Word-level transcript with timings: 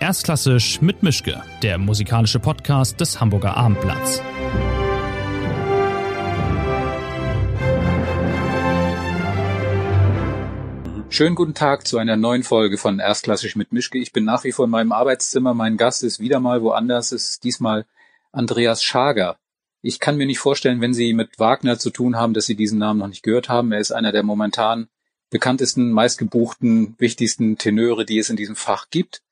Erstklassisch 0.00 0.80
mit 0.80 1.02
Mischke, 1.02 1.42
der 1.60 1.76
musikalische 1.76 2.38
Podcast 2.38 3.00
des 3.00 3.20
Hamburger 3.20 3.56
Abendblatts. 3.56 4.22
Schönen 11.08 11.34
guten 11.34 11.54
Tag 11.54 11.88
zu 11.88 11.98
einer 11.98 12.16
neuen 12.16 12.44
Folge 12.44 12.78
von 12.78 13.00
Erstklassisch 13.00 13.56
mit 13.56 13.72
Mischke. 13.72 13.98
Ich 13.98 14.12
bin 14.12 14.22
nach 14.22 14.44
wie 14.44 14.52
vor 14.52 14.66
in 14.66 14.70
meinem 14.70 14.92
Arbeitszimmer. 14.92 15.52
Mein 15.52 15.76
Gast 15.76 16.04
ist 16.04 16.20
wieder 16.20 16.38
mal 16.38 16.62
woanders. 16.62 17.10
Es 17.10 17.30
ist 17.30 17.44
diesmal 17.44 17.84
Andreas 18.30 18.84
Schager. 18.84 19.36
Ich 19.82 19.98
kann 19.98 20.16
mir 20.16 20.26
nicht 20.26 20.38
vorstellen, 20.38 20.80
wenn 20.80 20.94
Sie 20.94 21.12
mit 21.12 21.40
Wagner 21.40 21.76
zu 21.76 21.90
tun 21.90 22.14
haben, 22.14 22.34
dass 22.34 22.46
Sie 22.46 22.54
diesen 22.54 22.78
Namen 22.78 23.00
noch 23.00 23.08
nicht 23.08 23.24
gehört 23.24 23.48
haben. 23.48 23.72
Er 23.72 23.80
ist 23.80 23.90
einer 23.90 24.12
der 24.12 24.22
momentan 24.22 24.86
bekanntesten, 25.30 25.90
meistgebuchten, 25.90 26.94
wichtigsten 26.98 27.58
Tenöre, 27.58 28.04
die 28.04 28.18
es 28.18 28.30
in 28.30 28.36
diesem 28.36 28.54
Fach 28.54 28.90
gibt. 28.90 29.22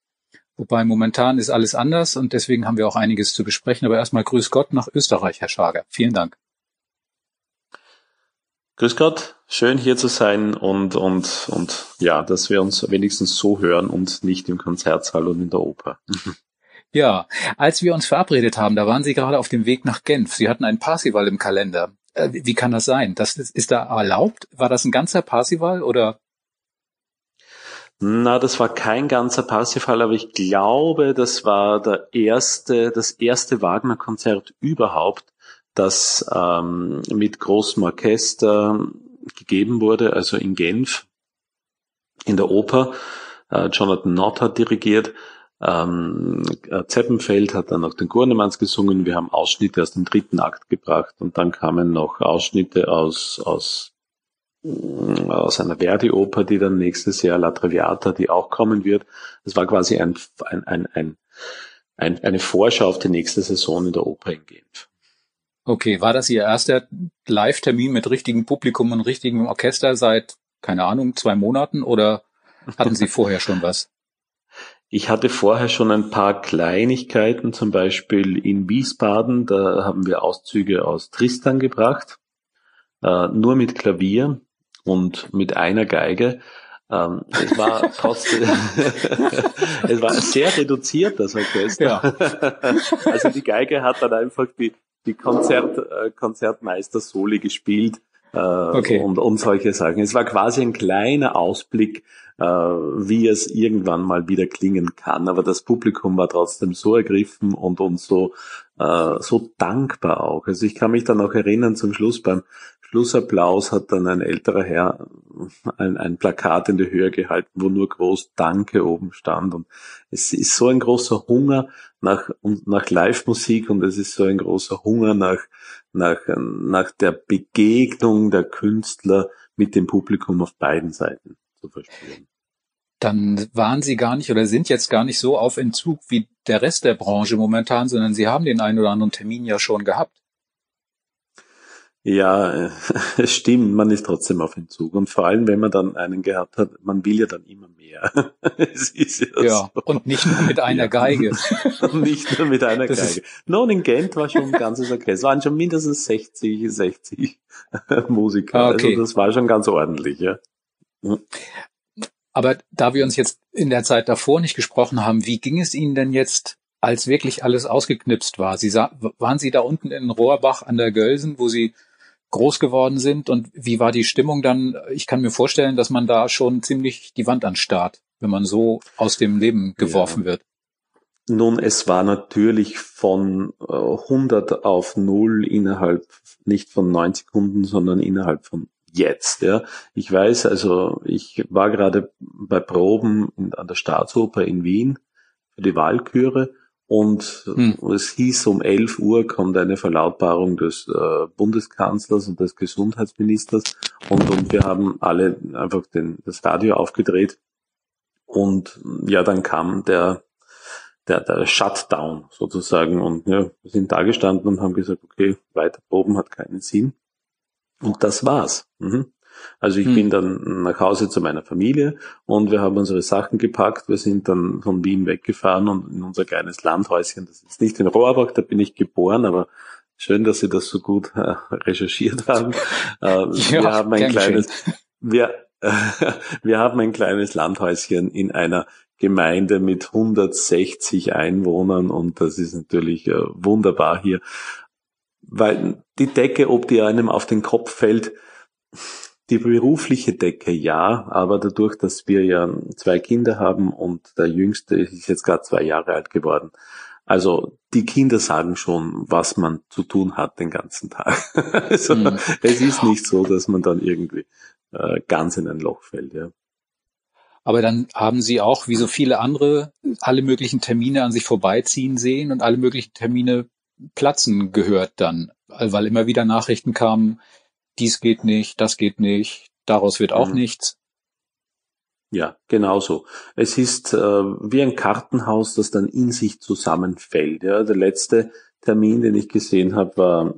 Wobei 0.56 0.84
momentan 0.84 1.38
ist 1.38 1.50
alles 1.50 1.74
anders 1.74 2.16
und 2.16 2.32
deswegen 2.32 2.66
haben 2.66 2.78
wir 2.78 2.88
auch 2.88 2.96
einiges 2.96 3.32
zu 3.34 3.44
besprechen. 3.44 3.86
Aber 3.86 3.96
erstmal 3.96 4.24
Grüß 4.24 4.50
Gott 4.50 4.72
nach 4.72 4.88
Österreich, 4.92 5.40
Herr 5.40 5.48
Schager. 5.48 5.84
Vielen 5.88 6.14
Dank. 6.14 6.36
Grüß 8.76 8.96
Gott, 8.96 9.36
schön 9.46 9.78
hier 9.78 9.96
zu 9.96 10.08
sein 10.08 10.54
und, 10.54 10.96
und, 10.96 11.48
und 11.48 11.86
ja, 11.98 12.22
dass 12.22 12.50
wir 12.50 12.60
uns 12.60 12.90
wenigstens 12.90 13.36
so 13.36 13.60
hören 13.60 13.88
und 13.88 14.22
nicht 14.22 14.48
im 14.48 14.58
Konzertsaal 14.58 15.28
und 15.28 15.40
in 15.40 15.50
der 15.50 15.60
Oper. 15.60 15.98
Ja, 16.92 17.26
als 17.58 17.82
wir 17.82 17.92
uns 17.92 18.06
verabredet 18.06 18.56
haben, 18.56 18.74
da 18.74 18.86
waren 18.86 19.04
Sie 19.04 19.12
gerade 19.12 19.38
auf 19.38 19.50
dem 19.50 19.66
Weg 19.66 19.84
nach 19.84 20.02
Genf. 20.02 20.34
Sie 20.34 20.48
hatten 20.48 20.64
ein 20.64 20.78
Parsival 20.78 21.28
im 21.28 21.36
Kalender. 21.36 21.92
Äh, 22.14 22.30
wie 22.32 22.54
kann 22.54 22.70
das 22.70 22.86
sein? 22.86 23.14
Das 23.14 23.36
ist, 23.36 23.54
ist 23.54 23.70
da 23.70 23.82
erlaubt? 23.84 24.48
War 24.52 24.70
das 24.70 24.86
ein 24.86 24.92
ganzer 24.92 25.20
Parsival 25.20 25.82
oder 25.82 26.20
na, 27.98 28.38
das 28.38 28.60
war 28.60 28.68
kein 28.68 29.08
ganzer 29.08 29.42
Parsifal, 29.42 30.02
aber 30.02 30.12
ich 30.12 30.32
glaube, 30.32 31.14
das 31.14 31.44
war 31.44 31.80
der 31.80 32.08
erste, 32.12 32.90
das 32.90 33.12
erste 33.12 33.62
Wagner-Konzert 33.62 34.54
überhaupt, 34.60 35.32
das 35.74 36.26
ähm, 36.34 37.00
mit 37.10 37.40
großem 37.40 37.82
Orchester 37.82 38.86
gegeben 39.34 39.80
wurde, 39.80 40.12
also 40.12 40.36
in 40.36 40.54
Genf, 40.54 41.06
in 42.26 42.36
der 42.36 42.50
Oper. 42.50 42.92
Äh, 43.50 43.68
Jonathan 43.68 44.14
Nott 44.14 44.40
hat 44.40 44.58
dirigiert. 44.58 45.14
Ähm, 45.60 46.42
äh, 46.68 46.84
Zeppenfeld 46.84 47.54
hat 47.54 47.70
dann 47.70 47.84
auch 47.84 47.94
den 47.94 48.08
Gurnemanns 48.08 48.58
gesungen. 48.58 49.06
Wir 49.06 49.14
haben 49.14 49.32
Ausschnitte 49.32 49.80
aus 49.80 49.92
dem 49.92 50.04
dritten 50.04 50.38
Akt 50.38 50.68
gebracht 50.68 51.14
und 51.18 51.38
dann 51.38 51.50
kamen 51.50 51.92
noch 51.92 52.20
Ausschnitte 52.20 52.88
aus, 52.88 53.40
aus 53.42 53.95
aus 55.28 55.60
einer 55.60 55.76
Verdi-Oper, 55.76 56.44
die 56.44 56.58
dann 56.58 56.78
nächstes 56.78 57.22
Jahr 57.22 57.38
La 57.38 57.50
Traviata, 57.50 58.12
die 58.12 58.30
auch 58.30 58.50
kommen 58.50 58.84
wird. 58.84 59.06
Das 59.44 59.56
war 59.56 59.66
quasi 59.66 59.98
ein, 59.98 60.16
ein, 60.44 60.64
ein, 60.64 60.86
ein, 60.94 61.16
ein, 61.96 62.24
eine 62.24 62.38
Vorschau 62.38 62.88
auf 62.88 62.98
die 62.98 63.08
nächste 63.08 63.42
Saison 63.42 63.86
in 63.86 63.92
der 63.92 64.06
Oper 64.06 64.32
in 64.32 64.46
Genf. 64.46 64.88
Okay, 65.64 66.00
war 66.00 66.12
das 66.12 66.30
Ihr 66.30 66.42
erster 66.42 66.86
Live-Termin 67.26 67.92
mit 67.92 68.08
richtigem 68.08 68.46
Publikum 68.46 68.92
und 68.92 69.00
richtigem 69.00 69.46
Orchester 69.46 69.96
seit, 69.96 70.36
keine 70.62 70.84
Ahnung, 70.84 71.16
zwei 71.16 71.34
Monaten 71.34 71.82
oder 71.82 72.22
hatten 72.78 72.94
Sie 72.94 73.08
vorher 73.08 73.40
schon 73.40 73.62
was? 73.62 73.90
Ich 74.88 75.10
hatte 75.10 75.28
vorher 75.28 75.68
schon 75.68 75.90
ein 75.90 76.10
paar 76.10 76.40
Kleinigkeiten, 76.40 77.52
zum 77.52 77.72
Beispiel 77.72 78.38
in 78.38 78.68
Wiesbaden, 78.68 79.46
da 79.46 79.84
haben 79.84 80.06
wir 80.06 80.22
Auszüge 80.22 80.84
aus 80.84 81.10
Tristan 81.10 81.58
gebracht, 81.58 82.18
äh, 83.02 83.26
nur 83.28 83.56
mit 83.56 83.76
Klavier 83.76 84.40
und 84.86 85.32
mit 85.34 85.56
einer 85.56 85.84
Geige. 85.84 86.40
Ähm, 86.90 87.22
es 87.30 87.58
war 87.58 87.92
trotzdem, 87.96 88.42
es 89.88 90.00
war 90.00 90.14
sehr 90.14 90.56
reduziert, 90.56 91.18
das 91.18 91.34
Orchester. 91.34 91.84
Ja. 91.84 92.52
also 93.04 93.28
die 93.30 93.42
Geige 93.42 93.82
hat 93.82 94.00
dann 94.00 94.12
einfach 94.12 94.46
die, 94.58 94.72
die 95.04 95.14
Konzert, 95.14 95.78
äh, 95.78 96.10
Konzertmeister 96.10 97.00
Soli 97.00 97.40
gespielt 97.40 97.96
äh, 98.32 98.38
okay. 98.38 99.00
und, 99.00 99.18
und 99.18 99.38
solche 99.38 99.72
Sachen. 99.72 100.00
Es 100.00 100.14
war 100.14 100.24
quasi 100.24 100.62
ein 100.62 100.72
kleiner 100.72 101.34
Ausblick, 101.36 102.04
äh, 102.38 102.44
wie 102.44 103.26
es 103.28 103.46
irgendwann 103.46 104.02
mal 104.02 104.28
wieder 104.28 104.46
klingen 104.46 104.94
kann. 104.94 105.28
Aber 105.28 105.42
das 105.42 105.62
Publikum 105.62 106.16
war 106.16 106.28
trotzdem 106.28 106.74
so 106.74 106.96
ergriffen 106.96 107.54
und, 107.54 107.80
und 107.80 107.98
so, 107.98 108.34
äh, 108.78 109.14
so 109.20 109.50
dankbar 109.58 110.22
auch. 110.22 110.46
Also 110.46 110.66
ich 110.66 110.74
kann 110.74 110.90
mich 110.90 111.04
dann 111.04 111.20
auch 111.20 111.32
erinnern 111.32 111.76
zum 111.76 111.94
Schluss 111.94 112.22
beim 112.22 112.42
Schlussapplaus 112.96 113.72
hat 113.72 113.92
dann 113.92 114.06
ein 114.06 114.22
älterer 114.22 114.64
Herr 114.64 115.06
ein, 115.76 115.98
ein 115.98 116.16
Plakat 116.16 116.70
in 116.70 116.78
die 116.78 116.90
Höhe 116.90 117.10
gehalten, 117.10 117.50
wo 117.52 117.68
nur 117.68 117.90
groß 117.90 118.32
Danke 118.36 118.86
oben 118.86 119.12
stand. 119.12 119.52
Und 119.52 119.66
es 120.10 120.32
ist 120.32 120.56
so 120.56 120.68
ein 120.68 120.80
großer 120.80 121.26
Hunger 121.28 121.68
nach, 122.00 122.30
nach 122.40 122.88
Live-Musik 122.88 123.68
und 123.68 123.84
es 123.84 123.98
ist 123.98 124.14
so 124.14 124.24
ein 124.24 124.38
großer 124.38 124.82
Hunger 124.82 125.12
nach, 125.12 125.40
nach, 125.92 126.20
nach 126.26 126.90
der 126.90 127.12
Begegnung 127.12 128.30
der 128.30 128.44
Künstler 128.44 129.28
mit 129.56 129.74
dem 129.74 129.86
Publikum 129.86 130.40
auf 130.40 130.56
beiden 130.56 130.94
Seiten 130.94 131.36
zu 131.60 131.68
verspüren. 131.68 132.26
Dann 132.98 133.46
waren 133.52 133.82
Sie 133.82 133.96
gar 133.96 134.16
nicht 134.16 134.30
oder 134.30 134.46
sind 134.46 134.70
jetzt 134.70 134.88
gar 134.88 135.04
nicht 135.04 135.18
so 135.18 135.36
auf 135.36 135.58
Entzug 135.58 136.00
wie 136.08 136.28
der 136.46 136.62
Rest 136.62 136.84
der 136.84 136.94
Branche 136.94 137.36
momentan, 137.36 137.90
sondern 137.90 138.14
Sie 138.14 138.26
haben 138.26 138.46
den 138.46 138.62
einen 138.62 138.78
oder 138.78 138.88
anderen 138.88 139.12
Termin 139.12 139.44
ja 139.44 139.58
schon 139.58 139.84
gehabt. 139.84 140.16
Ja, 142.08 142.70
es 143.18 143.32
stimmt, 143.32 143.74
man 143.74 143.90
ist 143.90 144.06
trotzdem 144.06 144.40
auf 144.40 144.56
Entzug. 144.56 144.94
Und 144.94 145.10
vor 145.10 145.26
allem, 145.26 145.48
wenn 145.48 145.58
man 145.58 145.72
dann 145.72 145.96
einen 145.96 146.22
gehabt 146.22 146.56
hat, 146.56 146.70
man 146.84 147.04
will 147.04 147.18
ja 147.18 147.26
dann 147.26 147.44
immer 147.46 147.66
mehr. 147.66 148.12
es 148.58 148.90
ist 148.90 149.22
ja, 149.22 149.42
ja 149.42 149.70
so. 149.74 149.82
und 149.86 150.06
nicht 150.06 150.24
nur 150.24 150.42
mit 150.42 150.60
einer 150.60 150.84
ja. 150.84 150.86
Geige. 150.86 151.32
und 151.80 151.94
nicht 152.02 152.38
nur 152.38 152.46
mit 152.46 152.62
einer 152.62 152.86
das 152.86 153.16
Geige. 153.16 153.26
Nun, 153.46 153.70
in 153.70 153.82
Gent 153.82 154.14
war 154.14 154.28
schon 154.28 154.44
ein 154.44 154.52
ganzes 154.52 154.88
Orchester. 154.92 155.12
Es 155.14 155.22
waren 155.24 155.42
schon 155.42 155.56
mindestens 155.56 156.04
60, 156.04 156.72
60 156.72 157.40
Musiker. 158.08 158.56
Ah, 158.56 158.70
okay. 158.70 158.90
Also 158.90 159.00
das 159.00 159.16
war 159.16 159.32
schon 159.32 159.48
ganz 159.48 159.66
ordentlich, 159.66 160.20
ja. 160.20 160.38
Aber 162.32 162.56
da 162.70 162.94
wir 162.94 163.02
uns 163.02 163.16
jetzt 163.16 163.40
in 163.50 163.68
der 163.68 163.82
Zeit 163.82 164.08
davor 164.08 164.40
nicht 164.40 164.54
gesprochen 164.54 165.04
haben, 165.04 165.26
wie 165.26 165.40
ging 165.40 165.60
es 165.60 165.74
Ihnen 165.74 165.96
denn 165.96 166.12
jetzt 166.12 166.56
als 166.80 167.08
wirklich 167.08 167.42
alles 167.42 167.66
ausgeknipst 167.66 168.38
war. 168.38 168.58
Sie 168.58 168.70
sah, 168.70 168.96
waren 169.18 169.40
Sie 169.40 169.50
da 169.50 169.58
unten 169.58 169.90
in 169.90 170.08
Rohrbach 170.10 170.62
an 170.62 170.76
der 170.76 170.92
Gölsen, 170.92 171.36
wo 171.36 171.48
Sie 171.48 171.74
groß 172.30 172.58
geworden 172.58 172.98
sind 172.98 173.30
und 173.30 173.48
wie 173.52 173.78
war 173.78 173.92
die 173.92 174.04
Stimmung 174.04 174.42
dann? 174.42 174.74
Ich 174.90 175.06
kann 175.06 175.20
mir 175.20 175.30
vorstellen, 175.30 175.76
dass 175.76 175.90
man 175.90 176.06
da 176.06 176.28
schon 176.28 176.62
ziemlich 176.62 177.12
die 177.14 177.26
Wand 177.26 177.44
anstarrt, 177.44 178.02
wenn 178.20 178.30
man 178.30 178.44
so 178.44 178.80
aus 178.96 179.16
dem 179.16 179.38
Leben 179.38 179.74
geworfen 179.76 180.22
ja. 180.22 180.26
wird. 180.26 180.42
Nun, 181.28 181.58
es 181.58 181.88
war 181.88 182.04
natürlich 182.04 182.78
von 182.78 183.52
100 183.58 184.50
äh, 184.50 184.54
auf 184.62 184.96
0 184.96 185.44
innerhalb 185.46 186.06
nicht 186.44 186.70
von 186.70 186.90
90 186.92 187.26
Sekunden, 187.26 187.64
sondern 187.64 187.98
innerhalb 187.98 188.46
von 188.46 188.68
jetzt. 188.92 189.42
Ja. 189.42 189.64
Ich 189.94 190.10
weiß, 190.10 190.46
also 190.46 191.00
ich 191.04 191.44
war 191.48 191.70
gerade 191.70 192.12
bei 192.20 192.60
Proben 192.60 193.32
an 193.56 193.66
der 193.66 193.74
Staatsoper 193.74 194.44
in 194.44 194.62
Wien 194.62 194.98
für 195.54 195.62
die 195.62 195.74
Wahlküre 195.74 196.54
und 196.86 197.44
hm. 197.46 197.76
es 197.92 198.10
hieß, 198.10 198.46
um 198.46 198.62
11 198.62 198.98
Uhr 198.98 199.26
kommt 199.26 199.56
eine 199.56 199.76
Verlautbarung 199.76 200.56
des 200.56 200.88
äh, 200.88 201.26
Bundeskanzlers 201.36 202.28
und 202.28 202.38
des 202.38 202.54
Gesundheitsministers 202.54 203.64
und, 204.08 204.30
und 204.30 204.52
wir 204.52 204.62
haben 204.62 204.96
alle 205.00 205.36
einfach 205.54 205.86
den, 205.86 206.18
das 206.24 206.44
Radio 206.44 206.74
aufgedreht 206.74 207.38
und 208.26 208.80
ja, 209.06 209.22
dann 209.22 209.42
kam 209.42 209.84
der, 209.84 210.22
der, 211.08 211.20
der 211.20 211.46
Shutdown 211.46 212.26
sozusagen 212.30 213.00
und 213.00 213.26
ja, 213.26 213.50
wir 213.62 213.70
sind 213.70 213.90
da 213.92 214.02
gestanden 214.02 214.46
und 214.46 214.60
haben 214.60 214.74
gesagt, 214.74 215.02
okay, 215.04 215.36
weiter 215.54 215.80
proben 215.88 216.16
hat 216.16 216.30
keinen 216.30 216.60
Sinn. 216.60 216.92
Und 217.80 218.02
das 218.02 218.24
war's. 218.24 218.66
Mhm. 218.78 219.12
Also 219.60 219.80
ich 219.80 219.86
hm. 219.86 219.94
bin 219.94 220.10
dann 220.10 220.62
nach 220.62 220.80
Hause 220.80 221.08
zu 221.08 221.20
meiner 221.20 221.42
Familie 221.42 221.96
und 222.24 222.50
wir 222.50 222.60
haben 222.60 222.76
unsere 222.76 223.02
Sachen 223.02 223.38
gepackt. 223.38 223.88
Wir 223.88 223.98
sind 223.98 224.28
dann 224.28 224.62
von 224.62 224.84
Wien 224.84 225.06
weggefahren 225.06 225.68
und 225.68 225.92
in 225.92 226.02
unser 226.02 226.24
kleines 226.24 226.62
Landhäuschen, 226.62 227.26
das 227.26 227.42
ist 227.42 227.60
nicht 227.60 227.80
in 227.80 227.86
Rohrbach, 227.86 228.32
da 228.32 228.42
bin 228.42 228.60
ich 228.60 228.74
geboren, 228.74 229.24
aber 229.24 229.48
schön, 229.96 230.24
dass 230.24 230.40
Sie 230.40 230.48
das 230.48 230.68
so 230.68 230.80
gut 230.80 231.12
äh, 231.14 231.34
recherchiert 231.50 232.28
haben. 232.28 232.52
Äh, 233.00 233.26
ja, 233.50 233.62
wir 233.62 233.72
haben 233.72 233.92
ein 233.92 234.10
kleines, 234.10 234.46
wir, 235.00 235.34
äh, 235.60 235.70
wir 236.42 236.58
haben 236.58 236.80
ein 236.80 236.92
kleines 236.92 237.34
Landhäuschen 237.34 238.10
in 238.10 238.30
einer 238.30 238.66
Gemeinde 238.98 239.60
mit 239.60 239.86
160 239.86 241.14
Einwohnern 241.14 241.90
und 241.90 242.20
das 242.20 242.38
ist 242.38 242.54
natürlich 242.54 243.06
äh, 243.08 243.20
wunderbar 243.34 244.00
hier, 244.00 244.20
weil 245.20 245.82
die 245.98 246.06
Decke, 246.06 246.48
ob 246.48 246.68
die 246.68 246.80
einem 246.80 247.08
auf 247.08 247.26
den 247.26 247.42
Kopf 247.42 247.70
fällt, 247.70 248.12
die 249.30 249.38
berufliche 249.38 250.12
Decke 250.14 250.52
ja, 250.52 251.06
aber 251.10 251.38
dadurch, 251.38 251.76
dass 251.76 252.06
wir 252.06 252.24
ja 252.24 252.48
zwei 252.76 252.98
Kinder 252.98 253.38
haben 253.38 253.72
und 253.72 254.16
der 254.18 254.28
Jüngste 254.28 254.76
ist 254.76 255.08
jetzt 255.08 255.24
gerade 255.24 255.42
zwei 255.42 255.62
Jahre 255.62 255.94
alt 255.94 256.10
geworden, 256.10 256.50
also 257.06 257.56
die 257.72 257.86
Kinder 257.86 258.18
sagen 258.18 258.56
schon, 258.56 259.04
was 259.06 259.36
man 259.36 259.60
zu 259.70 259.84
tun 259.84 260.16
hat 260.16 260.40
den 260.40 260.50
ganzen 260.50 260.90
Tag. 260.90 261.32
also, 261.70 261.94
mhm. 261.94 262.18
Es 262.42 262.60
ist 262.60 262.82
nicht 262.82 263.06
so, 263.06 263.24
dass 263.24 263.46
man 263.46 263.62
dann 263.62 263.80
irgendwie 263.80 264.26
äh, 264.72 265.00
ganz 265.06 265.36
in 265.36 265.46
ein 265.48 265.60
Loch 265.60 265.82
fällt. 265.84 266.14
Ja. 266.14 266.30
Aber 267.44 267.62
dann 267.62 267.86
haben 267.94 268.22
sie 268.22 268.40
auch, 268.40 268.66
wie 268.66 268.74
so 268.74 268.88
viele 268.88 269.20
andere, 269.20 269.72
alle 270.00 270.22
möglichen 270.22 270.60
Termine 270.60 271.04
an 271.04 271.12
sich 271.12 271.24
vorbeiziehen 271.24 271.96
sehen 271.96 272.32
und 272.32 272.42
alle 272.42 272.56
möglichen 272.56 272.92
Termine 272.92 273.48
platzen 273.94 274.50
gehört 274.50 274.94
dann, 274.96 275.30
weil 275.46 275.86
immer 275.86 276.06
wieder 276.06 276.24
Nachrichten 276.24 276.74
kamen, 276.74 277.20
dies 277.78 278.00
geht 278.00 278.24
nicht, 278.24 278.60
das 278.60 278.76
geht 278.76 279.00
nicht, 279.00 279.50
daraus 279.64 280.00
wird 280.00 280.12
auch 280.12 280.28
mhm. 280.28 280.34
nichts. 280.34 280.78
Ja, 282.10 282.36
genauso. 282.48 283.04
Es 283.34 283.58
ist 283.58 283.92
äh, 283.92 283.98
wie 283.98 284.62
ein 284.62 284.76
Kartenhaus, 284.76 285.54
das 285.54 285.70
dann 285.70 285.86
in 285.86 286.12
sich 286.12 286.40
zusammenfällt. 286.40 287.42
Ja, 287.42 287.62
der 287.64 287.76
letzte 287.76 288.30
Termin, 288.60 289.02
den 289.02 289.14
ich 289.14 289.28
gesehen 289.28 289.74
habe, 289.74 289.96
war, 289.96 290.34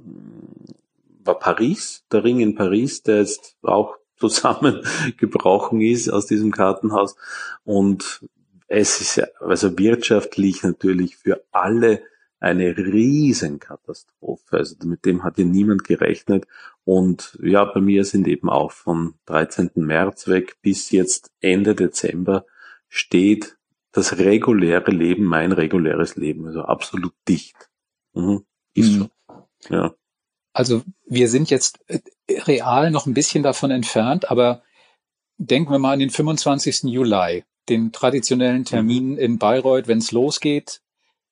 war 1.24 1.38
Paris, 1.38 2.04
der 2.10 2.24
Ring 2.24 2.40
in 2.40 2.54
Paris, 2.54 3.02
der 3.02 3.18
jetzt 3.18 3.56
auch 3.62 3.96
zusammengebrochen 4.16 5.80
ist 5.80 6.08
aus 6.08 6.26
diesem 6.26 6.50
Kartenhaus. 6.50 7.16
Und 7.64 8.22
es 8.66 9.00
ist 9.00 9.16
ja, 9.16 9.26
also 9.40 9.78
wirtschaftlich 9.78 10.62
natürlich 10.62 11.16
für 11.16 11.44
alle 11.52 12.02
eine 12.40 12.76
Riesenkatastrophe. 12.76 14.56
Also 14.56 14.76
mit 14.84 15.04
dem 15.04 15.24
hat 15.24 15.38
ja 15.38 15.44
niemand 15.44 15.84
gerechnet. 15.84 16.46
Und 16.84 17.38
ja, 17.42 17.64
bei 17.64 17.80
mir 17.80 18.04
sind 18.04 18.28
eben 18.28 18.48
auch 18.48 18.72
von 18.72 19.14
13. 19.26 19.70
März 19.74 20.28
weg 20.28 20.56
bis 20.62 20.90
jetzt 20.90 21.30
Ende 21.40 21.74
Dezember 21.74 22.46
steht 22.88 23.56
das 23.92 24.18
reguläre 24.18 24.90
Leben, 24.90 25.24
mein 25.24 25.52
reguläres 25.52 26.16
Leben, 26.16 26.46
also 26.46 26.62
absolut 26.62 27.14
dicht. 27.26 27.70
Mhm. 28.14 28.44
Ist 28.74 28.92
mhm. 28.92 28.98
so. 28.98 29.46
Ja. 29.70 29.94
Also 30.52 30.82
wir 31.06 31.28
sind 31.28 31.50
jetzt 31.50 31.80
äh, 31.88 32.00
real 32.28 32.90
noch 32.90 33.06
ein 33.06 33.14
bisschen 33.14 33.42
davon 33.42 33.70
entfernt, 33.70 34.30
aber 34.30 34.62
denken 35.36 35.70
wir 35.70 35.78
mal 35.78 35.92
an 35.92 36.00
den 36.00 36.10
25. 36.10 36.84
Juli, 36.84 37.44
den 37.68 37.92
traditionellen 37.92 38.64
Termin 38.64 39.12
mhm. 39.12 39.18
in 39.18 39.38
Bayreuth, 39.38 39.88
wenn 39.88 39.98
es 39.98 40.12
losgeht. 40.12 40.80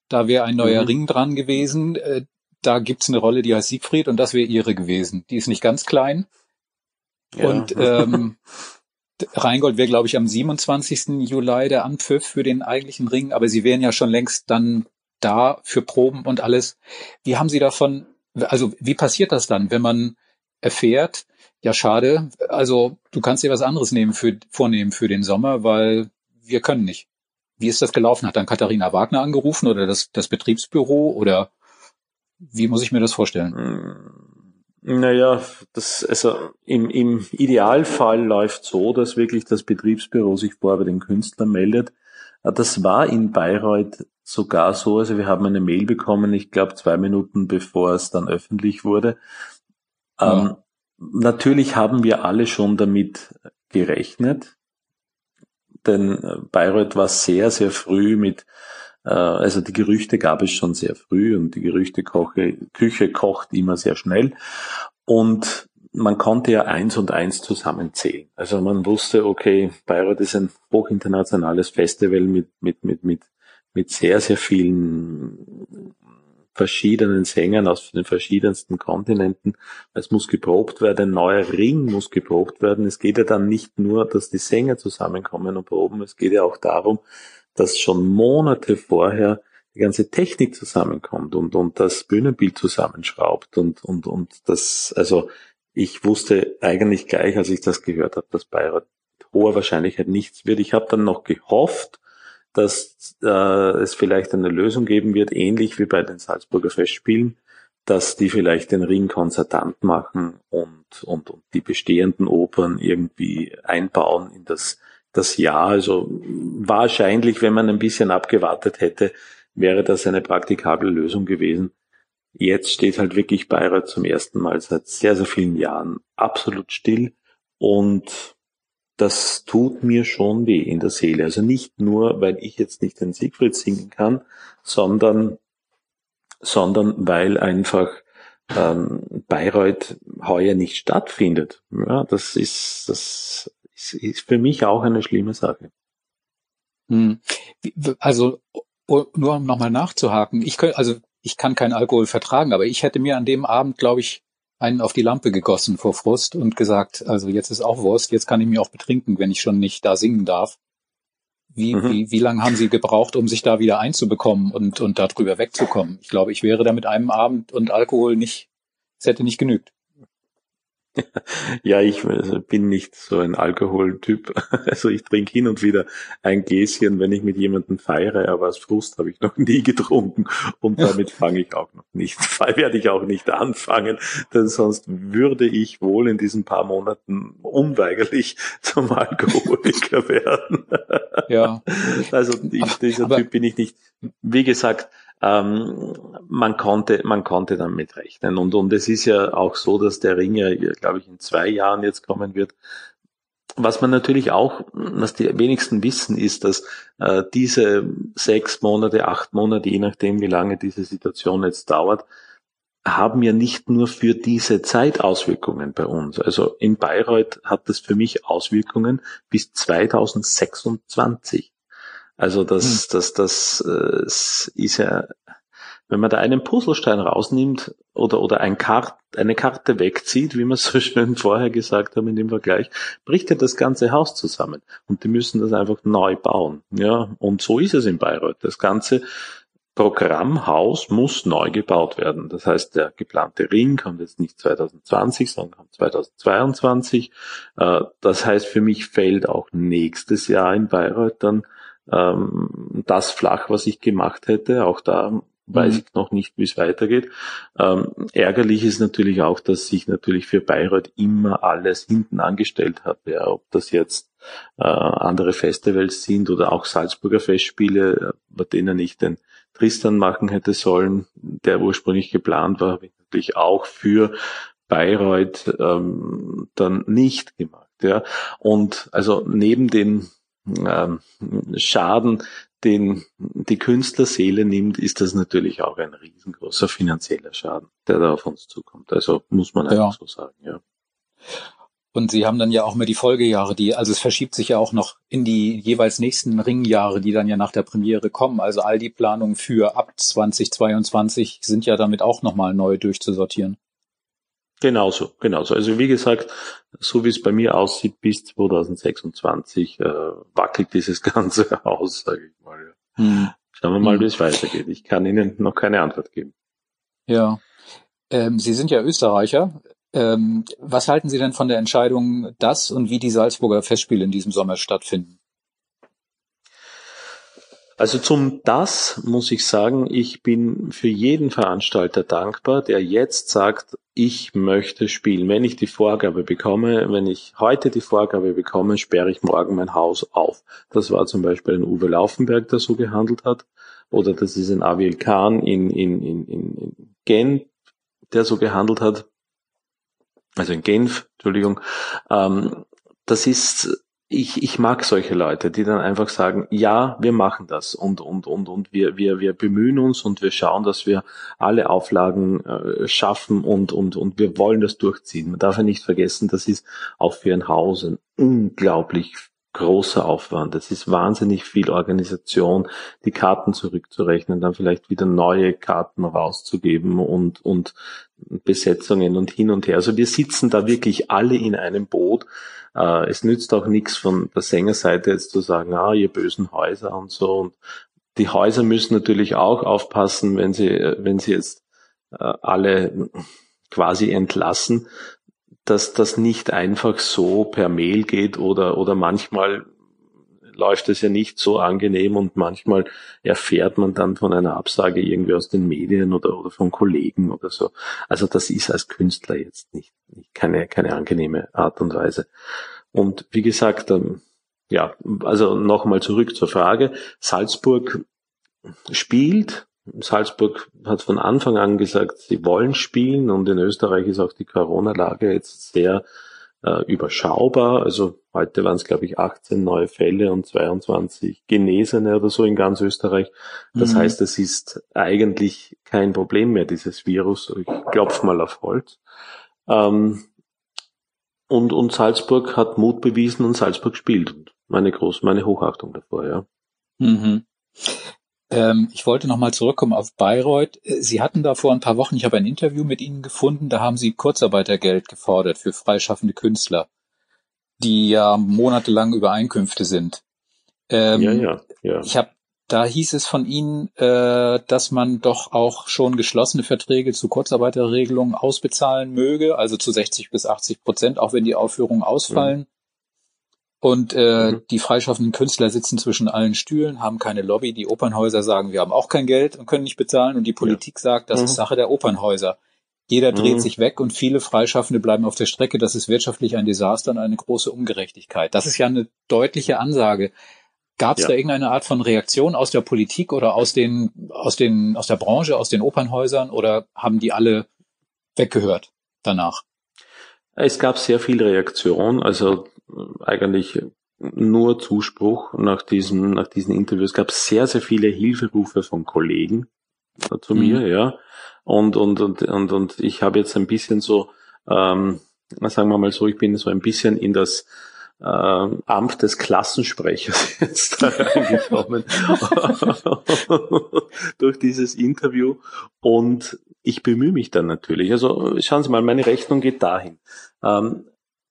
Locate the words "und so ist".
237.18-237.75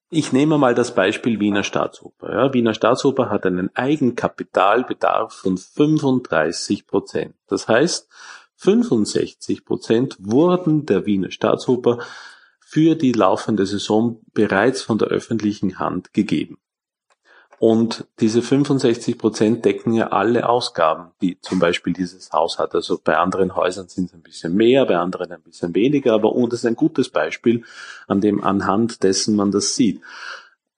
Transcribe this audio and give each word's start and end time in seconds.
ich 0.08 0.32
nehme 0.32 0.56
mal 0.56 0.74
das 0.74 0.94
Beispiel 0.94 1.40
Wiener 1.40 1.64
Staatsoper. 1.64 2.32
Ja, 2.32 2.54
Wiener 2.54 2.74
Staatsoper 2.74 3.28
hat 3.28 3.44
einen 3.44 3.74
Eigenkapitalbedarf 3.74 5.34
von 5.34 5.58
35 5.58 6.86
Prozent. 6.86 7.34
Das 7.48 7.68
heißt, 7.68 8.08
65 8.56 9.64
Prozent 9.64 10.16
wurden 10.18 10.86
der 10.86 11.06
Wiener 11.06 11.30
Staatsoper 11.30 11.98
für 12.76 12.94
die 12.94 13.12
laufende 13.12 13.64
Saison 13.64 14.20
bereits 14.34 14.82
von 14.82 14.98
der 14.98 15.08
öffentlichen 15.08 15.78
Hand 15.78 16.12
gegeben. 16.12 16.58
Und 17.58 18.06
diese 18.20 18.42
65 18.42 19.16
Prozent 19.16 19.64
decken 19.64 19.94
ja 19.94 20.08
alle 20.08 20.46
Ausgaben, 20.46 21.12
die 21.22 21.40
zum 21.40 21.58
Beispiel 21.58 21.94
dieses 21.94 22.32
Haus 22.32 22.58
hat. 22.58 22.74
Also 22.74 23.00
bei 23.02 23.16
anderen 23.16 23.56
Häusern 23.56 23.88
sind 23.88 24.10
es 24.10 24.14
ein 24.14 24.20
bisschen 24.20 24.54
mehr, 24.54 24.84
bei 24.84 24.98
anderen 24.98 25.32
ein 25.32 25.40
bisschen 25.40 25.74
weniger, 25.74 26.12
aber 26.12 26.34
das 26.50 26.58
ist 26.58 26.66
ein 26.66 26.76
gutes 26.76 27.08
Beispiel, 27.08 27.64
an 28.08 28.20
dem 28.20 28.44
anhand 28.44 29.02
dessen 29.02 29.36
man 29.36 29.52
das 29.52 29.74
sieht. 29.74 30.02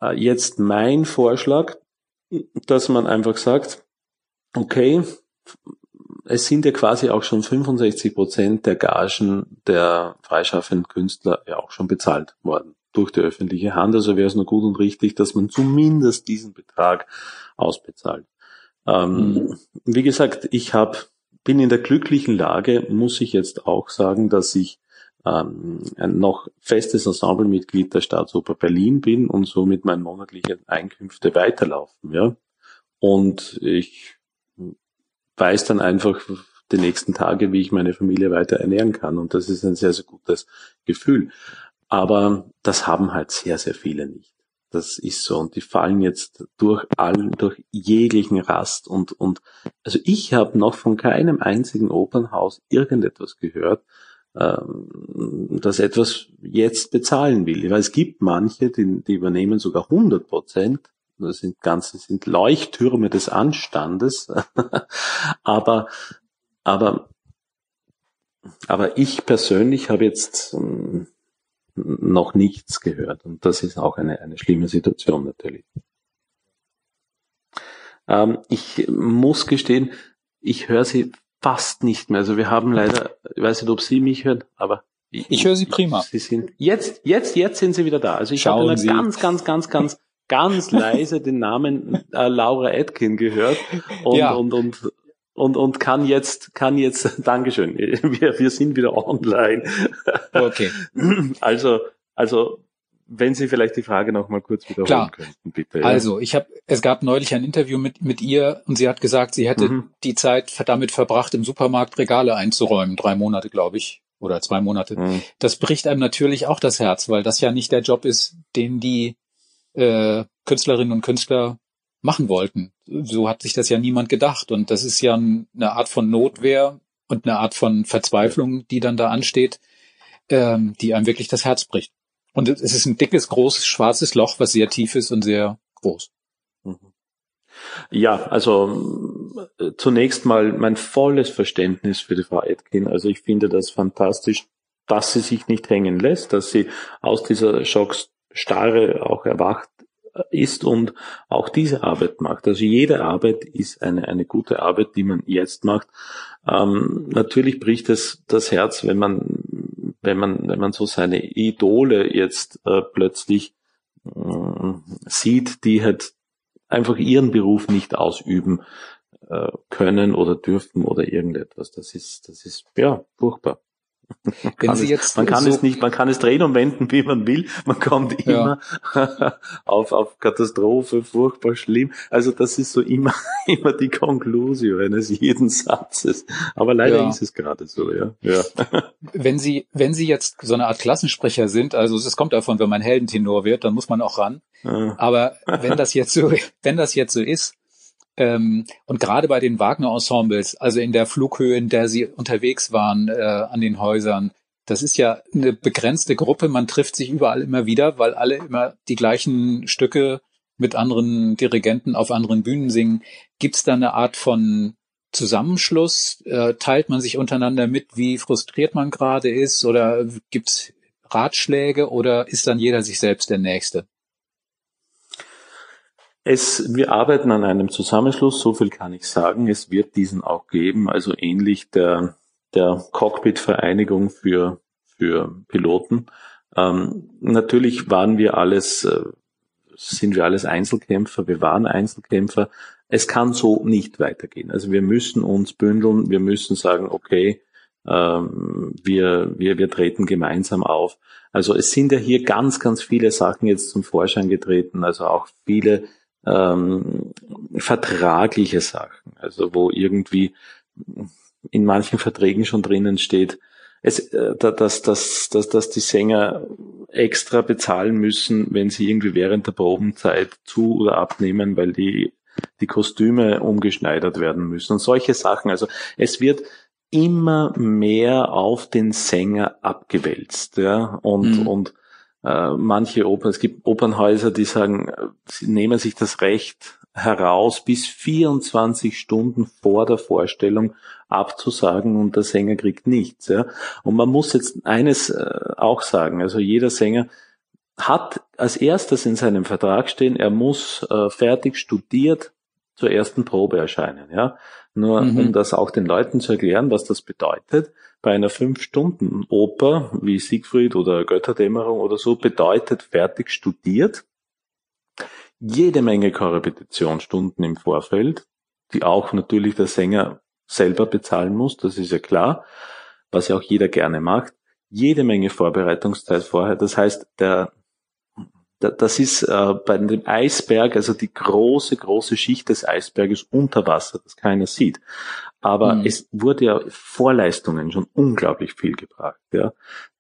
Äh, 0.01 0.15
jetzt 0.15 0.61
mein 0.61 1.05
Vorschlag, 1.05 1.79
dass 2.65 2.89
man 2.89 3.09
einfach 3.09 3.39
sagt, 3.39 3.85
okay, 4.55 5.03
es 6.29 6.47
sind 6.47 6.65
ja 6.65 6.73
quasi 6.73 7.09
auch 7.09 7.23
schon 7.23 7.43
65 7.43 8.15
Prozent 8.15 8.67
der 8.67 8.77
Gagen 8.77 9.61
der 9.67 10.17
freischaffenden 10.23 10.87
Künstler 10.87 11.43
ja 11.47 11.59
auch 11.59 11.71
schon 11.71 11.89
bezahlt 11.89 12.37
worden 12.43 12.75
durch 12.93 13.11
die 13.13 13.21
öffentliche 13.21 13.75
Hand. 13.75 13.95
Also 13.95 14.17
wäre 14.17 14.27
es 14.27 14.35
nur 14.35 14.45
gut 14.45 14.65
und 14.65 14.79
richtig, 14.79 15.15
dass 15.15 15.35
man 15.35 15.49
zumindest 15.49 16.29
diesen 16.29 16.53
Betrag 16.53 17.07
ausbezahlt. 17.57 18.27
Ähm, 18.87 19.35
mhm. 19.35 19.59
Wie 19.85 20.03
gesagt, 20.03 20.49
ich 20.51 20.75
hab, 20.75 21.09
bin 21.45 21.61
in 21.61 21.69
der 21.69 21.79
glücklichen 21.79 22.37
Lage, 22.37 22.87
muss 22.91 23.21
ich 23.21 23.33
jetzt 23.33 23.67
auch 23.67 23.89
sagen, 23.89 24.29
dass 24.29 24.55
ich 24.55 24.81
ähm, 25.25 25.81
ein 25.97 26.19
noch 26.19 26.49
festes 26.61 27.07
Ensemblemitglied 27.07 27.95
der 27.95 28.01
Staatsoper 28.01 28.55
Berlin 28.55 29.01
bin 29.01 29.29
und 29.29 29.47
somit 29.47 29.85
meine 29.85 30.03
monatlichen 30.03 30.59
Einkünfte 30.67 31.35
weiterlaufen. 31.35 32.13
Ja? 32.13 32.37
Und 32.99 33.59
ich 33.63 34.18
weiß 35.39 35.65
dann 35.65 35.81
einfach 35.81 36.21
die 36.71 36.79
nächsten 36.79 37.15
Tage, 37.15 37.53
wie 37.53 37.61
ich 37.61 37.73
meine 37.73 37.95
Familie 37.95 38.31
weiter 38.31 38.57
ernähren 38.57 38.93
kann. 38.93 39.19
Und 39.19 39.35
das 39.35 39.49
ist 39.49 39.65
ein 39.65 39.77
sehr, 39.77 39.93
sehr 39.93 40.05
gutes 40.05 40.47
Gefühl. 40.85 41.31
Aber 41.89 42.51
das 42.63 42.87
haben 42.87 43.15
halt 43.15 43.31
sehr, 43.31 43.59
sehr 43.59 43.75
viele 43.75 44.07
nicht. 44.07 44.35
Das 44.71 44.99
ist 44.99 45.25
so. 45.25 45.39
Und 45.39 45.57
die 45.57 45.63
fallen 45.63 46.03
jetzt 46.03 46.45
durch 46.59 46.85
allen, 46.97 47.31
durch 47.33 47.65
jeglichen 47.71 48.39
Rast 48.39 48.87
und, 48.87 49.13
und, 49.13 49.41
also 49.83 49.99
ich 50.05 50.35
habe 50.35 50.59
noch 50.59 50.75
von 50.75 50.99
keinem 50.99 51.41
einzigen 51.41 51.91
Opernhaus 51.91 52.61
irgendetwas 52.69 53.39
gehört, 53.39 53.83
ähm, 54.37 55.59
das 55.63 55.79
etwas 55.79 56.27
jetzt 56.43 56.91
bezahlen 56.91 57.47
will. 57.47 57.71
Weil 57.71 57.81
es 57.81 57.93
gibt 57.93 58.21
manche, 58.21 58.71
die, 58.71 59.03
die 59.03 59.15
übernehmen 59.15 59.59
sogar 59.59 59.85
100 59.85 60.27
Prozent. 60.27 60.81
Das 61.19 61.39
sind 61.39 61.61
ganze, 61.61 61.99
sind 61.99 62.27
Leuchttürme 62.27 63.11
des 63.11 63.29
Anstandes. 63.29 64.29
aber, 65.43 65.89
aber, 66.65 67.09
aber 68.67 68.97
ich 68.99 69.27
persönlich 69.27 69.91
habe 69.91 70.05
jetzt, 70.05 70.55
ähm, 70.55 71.09
noch 71.85 72.35
nichts 72.35 72.81
gehört. 72.81 73.25
Und 73.25 73.45
das 73.45 73.63
ist 73.63 73.79
auch 73.79 73.97
eine, 73.97 74.21
eine 74.21 74.39
schlimme 74.39 74.69
Situation 74.69 75.25
natürlich. 75.25 75.65
Ähm, 78.07 78.39
ich 78.49 78.89
muss 78.89 79.47
gestehen, 79.47 79.93
ich 80.41 80.69
höre 80.69 80.85
Sie 80.85 81.13
fast 81.41 81.85
nicht 81.85 82.11
mehr. 82.11 82.21
Also 82.21 82.37
wir 82.37 82.51
haben 82.51 82.73
leider, 82.73 83.17
ich 83.35 83.43
weiß 83.43 83.63
nicht, 83.63 83.71
ob 83.71 83.81
Sie 83.81 84.01
mich 84.01 84.25
hören, 84.25 84.45
aber 84.57 84.85
ich, 85.11 85.31
ich 85.31 85.45
höre 85.45 85.57
Sie 85.57 85.67
prima. 85.67 86.03
Sie 86.03 86.19
sind 86.19 86.53
jetzt, 86.57 87.01
jetzt, 87.05 87.37
jetzt 87.37 87.59
sind 87.59 87.75
Sie 87.75 87.85
wieder 87.85 88.01
da. 88.01 88.17
Also 88.17 88.35
ich 88.35 88.47
habe 88.47 88.67
ganz, 88.67 89.19
ganz, 89.19 89.45
ganz, 89.45 89.69
ganz, 89.69 90.01
ganz 90.29 90.71
leise 90.73 91.21
den 91.21 91.39
Namen 91.39 92.05
äh, 92.13 92.29
Laura 92.29 92.69
Atkin 92.69 93.17
gehört 93.17 93.59
und, 94.05 94.17
ja. 94.17 94.33
und, 94.33 94.53
und 94.55 94.93
und, 95.39 95.57
und 95.57 95.79
kann 95.79 96.05
jetzt, 96.05 96.53
kann 96.55 96.79
jetzt, 96.79 97.23
Dankeschön, 97.27 97.79
wir, 97.79 98.39
wir 98.41 98.51
sind 98.51 98.77
wieder 98.77 98.97
online. 98.97 99.63
Okay. 100.33 100.71
Also, 101.41 101.81
also, 102.17 102.59
wenn 103.07 103.37
Sie 103.37 103.47
vielleicht 103.47 103.77
die 103.77 103.83
Frage 103.83 104.13
noch 104.13 104.29
mal 104.29 104.41
kurz 104.41 104.69
wiederholen 104.69 104.87
Klar. 104.87 105.11
könnten, 105.13 105.53
bitte. 105.53 105.79
Ja. 105.79 105.85
Also, 105.85 106.19
ich 106.19 106.35
habe, 106.35 106.49
es 106.67 106.83
gab 106.83 107.05
neulich 107.05 107.35
ein 107.35 107.45
Interview 107.45 107.79
mit, 107.79 108.03
mit 108.03 108.21
ihr 108.21 108.63
und 108.67 108.77
sie 108.77 108.89
hat 108.89 109.01
gesagt, 109.01 109.35
sie 109.35 109.49
hätte 109.49 109.69
mhm. 109.69 109.91
die 110.03 110.17
Zeit 110.17 110.53
damit 110.67 110.91
verbracht, 110.91 111.33
im 111.35 111.45
Supermarkt 111.45 111.99
Regale 111.99 112.35
einzuräumen, 112.35 112.97
drei 112.97 113.15
Monate, 113.15 113.49
glaube 113.49 113.77
ich, 113.77 114.03
oder 114.19 114.41
zwei 114.41 114.61
Monate. 114.61 114.99
Mhm. 114.99 115.23
Das 115.39 115.55
bricht 115.55 115.87
einem 115.87 116.01
natürlich 116.01 116.49
auch 116.49 116.59
das 116.59 116.81
Herz, 116.81 117.09
weil 117.09 117.23
das 117.23 117.41
ja 117.41 117.53
nicht 117.53 117.71
der 117.71 117.83
Job 117.83 118.05
ist, 118.05 118.37
den 118.57 118.81
die 118.81 119.17
äh, 119.75 120.25
Künstlerinnen 120.45 120.93
und 120.93 121.03
Künstler 121.03 121.59
machen 122.01 122.29
wollten. 122.29 122.73
So 122.87 123.29
hat 123.29 123.43
sich 123.43 123.53
das 123.53 123.69
ja 123.69 123.79
niemand 123.79 124.09
gedacht. 124.09 124.51
Und 124.51 124.71
das 124.71 124.85
ist 124.85 125.01
ja 125.01 125.15
eine 125.15 125.73
Art 125.73 125.89
von 125.89 126.11
Notwehr 126.11 126.81
und 127.09 127.27
eine 127.27 127.39
Art 127.39 127.55
von 127.55 127.85
Verzweiflung, 127.85 128.67
die 128.69 128.81
dann 128.81 128.97
da 128.97 129.09
ansteht, 129.09 129.61
ähm, 130.29 130.75
die 130.81 130.95
einem 130.95 131.07
wirklich 131.07 131.29
das 131.29 131.45
Herz 131.45 131.65
bricht. 131.65 131.93
Und 132.33 132.49
es 132.49 132.61
ist 132.61 132.87
ein 132.87 132.97
dickes, 132.97 133.29
großes, 133.29 133.67
schwarzes 133.67 134.15
Loch, 134.15 134.39
was 134.39 134.53
sehr 134.53 134.69
tief 134.69 134.95
ist 134.95 135.11
und 135.11 135.23
sehr 135.23 135.59
groß. 135.77 136.11
Mhm. 136.65 136.93
Ja, 137.91 138.23
also 138.27 139.49
äh, 139.59 139.73
zunächst 139.77 140.25
mal 140.25 140.53
mein 140.53 140.77
volles 140.77 141.31
Verständnis 141.31 142.01
für 142.01 142.15
die 142.15 142.23
Frau 142.23 142.43
Etkin. 142.43 142.87
Also 142.87 143.09
ich 143.09 143.23
finde 143.23 143.49
das 143.49 143.71
fantastisch, 143.71 144.47
dass 144.87 145.13
sie 145.13 145.21
sich 145.21 145.49
nicht 145.49 145.69
hängen 145.69 145.99
lässt, 145.99 146.33
dass 146.33 146.51
sie 146.51 146.69
aus 147.01 147.25
dieser 147.25 147.65
Schocksstarre 148.39 149.03
auch 149.05 149.27
erwacht 149.27 149.69
ist 150.31 150.65
und 150.65 150.95
auch 151.29 151.49
diese 151.49 151.83
Arbeit 151.83 152.21
macht. 152.21 152.49
Also 152.49 152.65
jede 152.65 153.05
Arbeit 153.05 153.45
ist 153.45 153.83
eine, 153.83 154.09
eine 154.09 154.25
gute 154.25 154.61
Arbeit, 154.61 154.97
die 154.97 155.05
man 155.05 155.23
jetzt 155.27 155.65
macht. 155.65 155.89
Ähm, 156.47 157.09
natürlich 157.09 157.61
bricht 157.61 157.89
es 157.89 158.25
das 158.27 158.51
Herz, 158.51 158.85
wenn 158.85 158.99
man, 158.99 159.43
wenn 160.03 160.17
man, 160.17 160.49
wenn 160.49 160.59
man 160.59 160.73
so 160.73 160.87
seine 160.87 161.25
Idole 161.25 162.13
jetzt 162.13 162.61
äh, 162.65 162.83
plötzlich 162.83 163.55
äh, 164.07 164.73
sieht, 165.07 165.65
die 165.65 165.85
halt 165.85 166.13
einfach 166.69 166.97
ihren 166.97 167.31
Beruf 167.31 167.69
nicht 167.69 167.95
ausüben 167.95 168.63
äh, 169.29 169.53
können 169.71 170.15
oder 170.15 170.35
dürfen 170.35 170.85
oder 170.85 171.13
irgendetwas. 171.13 171.71
Das 171.71 171.95
ist, 171.95 172.29
das 172.29 172.45
ist, 172.45 172.65
ja, 172.77 173.05
furchtbar. 173.17 173.61
Wenn 174.59 174.75
Sie 174.75 174.85
es, 174.85 174.91
jetzt 174.91 175.17
man 175.17 175.27
kann 175.27 175.45
so 175.45 175.51
es 175.51 175.63
nicht, 175.63 175.81
man 175.81 175.91
kann 175.91 176.09
es 176.09 176.19
drehen 176.19 176.43
und 176.43 176.55
wenden, 176.55 176.91
wie 176.91 177.03
man 177.03 177.27
will. 177.27 177.47
Man 177.67 177.79
kommt 177.79 178.27
immer 178.27 178.59
ja. 178.95 179.39
auf, 179.65 179.93
auf 179.93 180.19
Katastrophe, 180.19 181.03
furchtbar 181.03 181.57
schlimm. 181.57 181.93
Also 182.11 182.33
das 182.33 182.59
ist 182.59 182.73
so 182.73 182.81
immer, 182.81 183.15
immer 183.47 183.73
die 183.73 183.89
Konklusion 183.89 184.81
eines 184.81 185.09
jeden 185.09 185.49
Satzes. 185.49 186.27
Aber 186.55 186.75
leider 186.75 186.99
ja. 186.99 187.09
ist 187.09 187.23
es 187.23 187.35
gerade 187.35 187.67
so, 187.67 187.93
ja. 187.93 188.15
ja. 188.23 188.43
Wenn 189.01 189.39
Sie, 189.39 189.67
wenn 189.73 189.95
Sie 189.95 190.07
jetzt 190.07 190.39
so 190.43 190.55
eine 190.55 190.67
Art 190.67 190.79
Klassensprecher 190.79 191.49
sind, 191.49 191.75
also 191.75 191.97
es 191.97 192.17
kommt 192.17 192.33
davon, 192.33 192.59
wenn 192.59 192.69
man 192.69 192.83
Heldentenor 192.83 193.45
wird, 193.45 193.65
dann 193.65 193.75
muss 193.75 193.89
man 193.89 194.01
auch 194.03 194.19
ran. 194.19 194.43
Aber 194.65 195.37
wenn 195.47 195.77
das 195.77 195.95
jetzt 195.95 196.13
so, 196.13 196.33
wenn 196.63 196.77
das 196.77 196.95
jetzt 196.95 197.13
so 197.13 197.23
ist, 197.23 197.55
ähm, 198.19 198.67
und 198.85 198.99
gerade 198.99 199.29
bei 199.29 199.39
den 199.39 199.61
Wagner-Ensembles, 199.61 200.57
also 200.57 200.81
in 200.81 200.91
der 200.91 201.07
Flughöhe, 201.07 201.57
in 201.57 201.69
der 201.69 201.89
sie 201.89 202.05
unterwegs 202.05 202.73
waren 202.73 203.09
äh, 203.09 203.23
an 203.23 203.61
den 203.61 203.81
Häusern, 203.81 204.33
das 204.67 204.83
ist 204.83 204.97
ja 204.97 205.23
eine 205.33 205.53
begrenzte 205.53 206.17
Gruppe. 206.17 206.49
Man 206.49 206.67
trifft 206.67 206.97
sich 206.97 207.11
überall 207.11 207.43
immer 207.43 207.65
wieder, 207.65 207.99
weil 207.99 208.15
alle 208.15 208.37
immer 208.37 208.75
die 208.89 208.97
gleichen 208.97 209.69
Stücke 209.69 210.21
mit 210.57 210.75
anderen 210.75 211.37
Dirigenten 211.37 211.95
auf 211.95 212.11
anderen 212.11 212.43
Bühnen 212.43 212.71
singen. 212.71 213.03
Gibt 213.39 213.55
es 213.55 213.63
da 213.63 213.75
eine 213.75 213.95
Art 213.95 214.17
von 214.17 214.75
Zusammenschluss? 215.13 216.21
Äh, 216.27 216.55
teilt 216.55 216.89
man 216.89 217.01
sich 217.01 217.19
untereinander 217.19 217.69
mit, 217.69 217.97
wie 217.97 218.19
frustriert 218.19 218.75
man 218.75 218.91
gerade 218.91 219.31
ist? 219.31 219.65
Oder 219.65 220.07
gibt 220.31 220.49
es 220.49 220.73
Ratschläge 221.09 221.89
oder 221.89 222.27
ist 222.27 222.49
dann 222.49 222.59
jeder 222.59 222.83
sich 222.83 222.99
selbst 222.99 223.31
der 223.31 223.39
Nächste? 223.39 223.87
Es, 226.29 226.75
wir 226.75 226.93
arbeiten 226.93 227.31
an 227.33 227.43
einem 227.43 227.71
Zusammenschluss, 227.71 228.43
so 228.43 228.53
viel 228.53 228.69
kann 228.69 228.93
ich 228.93 229.09
sagen. 229.09 229.49
Es 229.49 229.71
wird 229.71 229.97
diesen 229.97 230.23
auch 230.23 230.47
geben, 230.49 230.91
also 230.91 231.15
ähnlich 231.17 231.71
der, 231.71 232.17
der 232.55 232.85
Cockpit-Vereinigung 232.93 234.11
für, 234.11 234.61
für 234.85 235.35
Piloten. 235.49 236.05
Ähm, 236.55 237.09
natürlich 237.21 237.91
waren 237.91 238.19
wir 238.19 238.37
alles, 238.37 238.85
äh, 238.85 239.05
sind 239.75 240.17
wir 240.17 240.25
alles 240.25 240.45
Einzelkämpfer, 240.45 241.27
wir 241.27 241.41
waren 241.41 241.65
Einzelkämpfer. 241.65 242.51
Es 242.89 243.09
kann 243.09 243.33
so 243.33 243.65
nicht 243.65 243.99
weitergehen. 243.99 244.51
Also 244.51 244.71
wir 244.71 244.83
müssen 244.83 245.25
uns 245.25 245.55
bündeln, 245.55 246.11
wir 246.11 246.21
müssen 246.21 246.57
sagen, 246.57 246.89
okay, 246.91 247.41
ähm, 247.87 248.75
wir, 248.83 249.33
wir, 249.39 249.57
wir 249.57 249.71
treten 249.71 250.05
gemeinsam 250.05 250.63
auf. 250.63 250.99
Also 251.33 251.55
es 251.55 251.71
sind 251.71 251.91
ja 251.91 251.99
hier 251.99 252.23
ganz, 252.23 252.61
ganz 252.61 252.83
viele 252.83 253.13
Sachen 253.13 253.49
jetzt 253.49 253.71
zum 253.71 253.83
Vorschein 253.83 254.29
getreten, 254.29 254.85
also 254.85 255.07
auch 255.07 255.29
viele 255.47 255.85
ähm, 256.29 257.13
vertragliche 257.57 258.61
Sachen, 258.61 259.13
also 259.17 259.55
wo 259.55 259.71
irgendwie 259.71 260.35
in 261.51 261.65
manchen 261.65 261.99
Verträgen 261.99 262.45
schon 262.45 262.63
drinnen 262.63 262.99
steht, 262.99 263.39
es, 263.83 264.13
äh, 264.13 264.35
dass, 264.37 264.83
dass, 264.83 265.29
dass, 265.31 265.49
dass 265.49 265.71
die 265.71 265.81
Sänger 265.81 266.47
extra 266.89 267.43
bezahlen 267.43 267.97
müssen, 267.97 268.49
wenn 268.51 268.71
sie 268.71 268.91
irgendwie 268.91 269.15
während 269.15 269.47
der 269.47 269.53
Probenzeit 269.53 270.31
zu 270.45 270.79
oder 270.81 270.99
abnehmen, 270.99 271.57
weil 271.57 271.73
die, 271.73 272.13
die 272.61 272.67
Kostüme 272.67 273.41
umgeschneidert 273.41 274.19
werden 274.21 274.49
müssen 274.49 274.75
und 274.75 274.79
solche 274.79 275.15
Sachen. 275.15 275.51
Also 275.51 275.69
es 275.97 276.21
wird 276.21 276.43
immer 276.91 277.53
mehr 277.59 278.33
auf 278.33 278.69
den 278.69 278.93
Sänger 278.93 279.57
abgewälzt, 279.63 280.57
ja, 280.57 280.99
und, 281.03 281.41
mhm. 281.41 281.47
und 281.47 281.75
äh, 282.25 282.51
manche 282.51 283.09
Opern, 283.09 283.31
es 283.31 283.39
gibt 283.39 283.67
Opernhäuser, 283.67 284.31
die 284.31 284.45
sagen, 284.45 284.91
sie 285.27 285.47
nehmen 285.47 285.79
sich 285.79 285.95
das 285.95 286.21
Recht 286.21 286.79
heraus, 286.93 287.65
bis 287.65 287.87
24 287.87 288.99
Stunden 288.99 289.47
vor 289.47 289.87
der 289.87 289.99
Vorstellung 289.99 290.75
abzusagen 291.09 291.97
und 291.97 292.17
der 292.17 292.23
Sänger 292.23 292.57
kriegt 292.57 292.87
nichts. 292.87 293.29
Ja. 293.29 293.47
Und 293.83 293.95
man 293.95 294.09
muss 294.09 294.33
jetzt 294.33 294.67
eines 294.67 295.11
äh, 295.11 295.53
auch 295.57 295.83
sagen, 295.83 296.23
also 296.23 296.39
jeder 296.39 296.71
Sänger 296.71 297.09
hat 297.79 298.21
als 298.37 298.57
erstes 298.57 299.07
in 299.07 299.17
seinem 299.17 299.45
Vertrag 299.45 299.89
stehen, 299.89 300.17
er 300.17 300.31
muss 300.31 300.85
äh, 300.91 301.11
fertig 301.11 301.57
studiert 301.57 302.33
zur 302.75 302.91
ersten 302.91 303.25
Probe 303.25 303.59
erscheinen. 303.59 304.11
Ja. 304.13 304.37
Nur 304.75 305.03
mhm. 305.03 305.19
um 305.19 305.33
das 305.33 305.55
auch 305.55 305.71
den 305.71 305.87
Leuten 305.87 306.21
zu 306.21 306.33
erklären, 306.33 306.71
was 306.71 306.85
das 306.85 307.03
bedeutet. 307.03 307.73
Bei 308.01 308.13
einer 308.13 308.31
Fünf-Stunden-Oper 308.31 309.91
wie 310.03 310.19
Siegfried 310.19 310.77
oder 310.77 311.05
Götterdämmerung 311.05 311.81
oder 311.81 311.99
so 311.99 312.17
bedeutet 312.17 312.83
fertig 312.83 313.31
studiert 313.31 314.05
jede 315.41 315.83
Menge 315.83 316.11
Korrepetitionsstunden 316.11 317.45
im 317.45 317.57
Vorfeld, 317.57 318.27
die 318.73 318.83
auch 318.83 319.13
natürlich 319.13 319.55
der 319.55 319.67
Sänger 319.67 320.21
selber 320.47 320.87
bezahlen 320.87 321.35
muss, 321.35 321.57
das 321.57 321.79
ist 321.79 321.93
ja 321.93 321.99
klar, 321.99 322.45
was 323.11 323.29
ja 323.29 323.37
auch 323.37 323.43
jeder 323.43 323.69
gerne 323.69 324.01
macht. 324.01 324.35
Jede 324.71 325.05
Menge 325.05 325.31
Vorbereitungszeit 325.31 326.25
vorher. 326.25 326.57
Das 326.57 326.77
heißt, 326.77 327.07
der 327.19 327.53
das 328.61 328.99
ist 328.99 329.23
äh, 329.23 329.55
bei 329.67 329.79
dem 329.79 330.03
Eisberg, 330.07 330.75
also 330.75 330.93
die 330.93 331.13
große, 331.13 331.77
große 331.77 332.17
Schicht 332.17 332.49
des 332.49 332.67
Eisberges 332.67 333.23
unter 333.31 333.67
Wasser, 333.67 334.01
das 334.03 334.17
keiner 334.17 334.47
sieht. 334.47 334.81
Aber 335.41 335.77
mhm. 335.77 335.87
es 335.87 336.09
wurde 336.11 336.45
ja 336.45 336.61
Vorleistungen 336.69 337.71
schon 337.71 337.87
unglaublich 337.95 338.55
viel 338.55 338.73
gebracht. 338.73 339.21
Ja. 339.33 339.53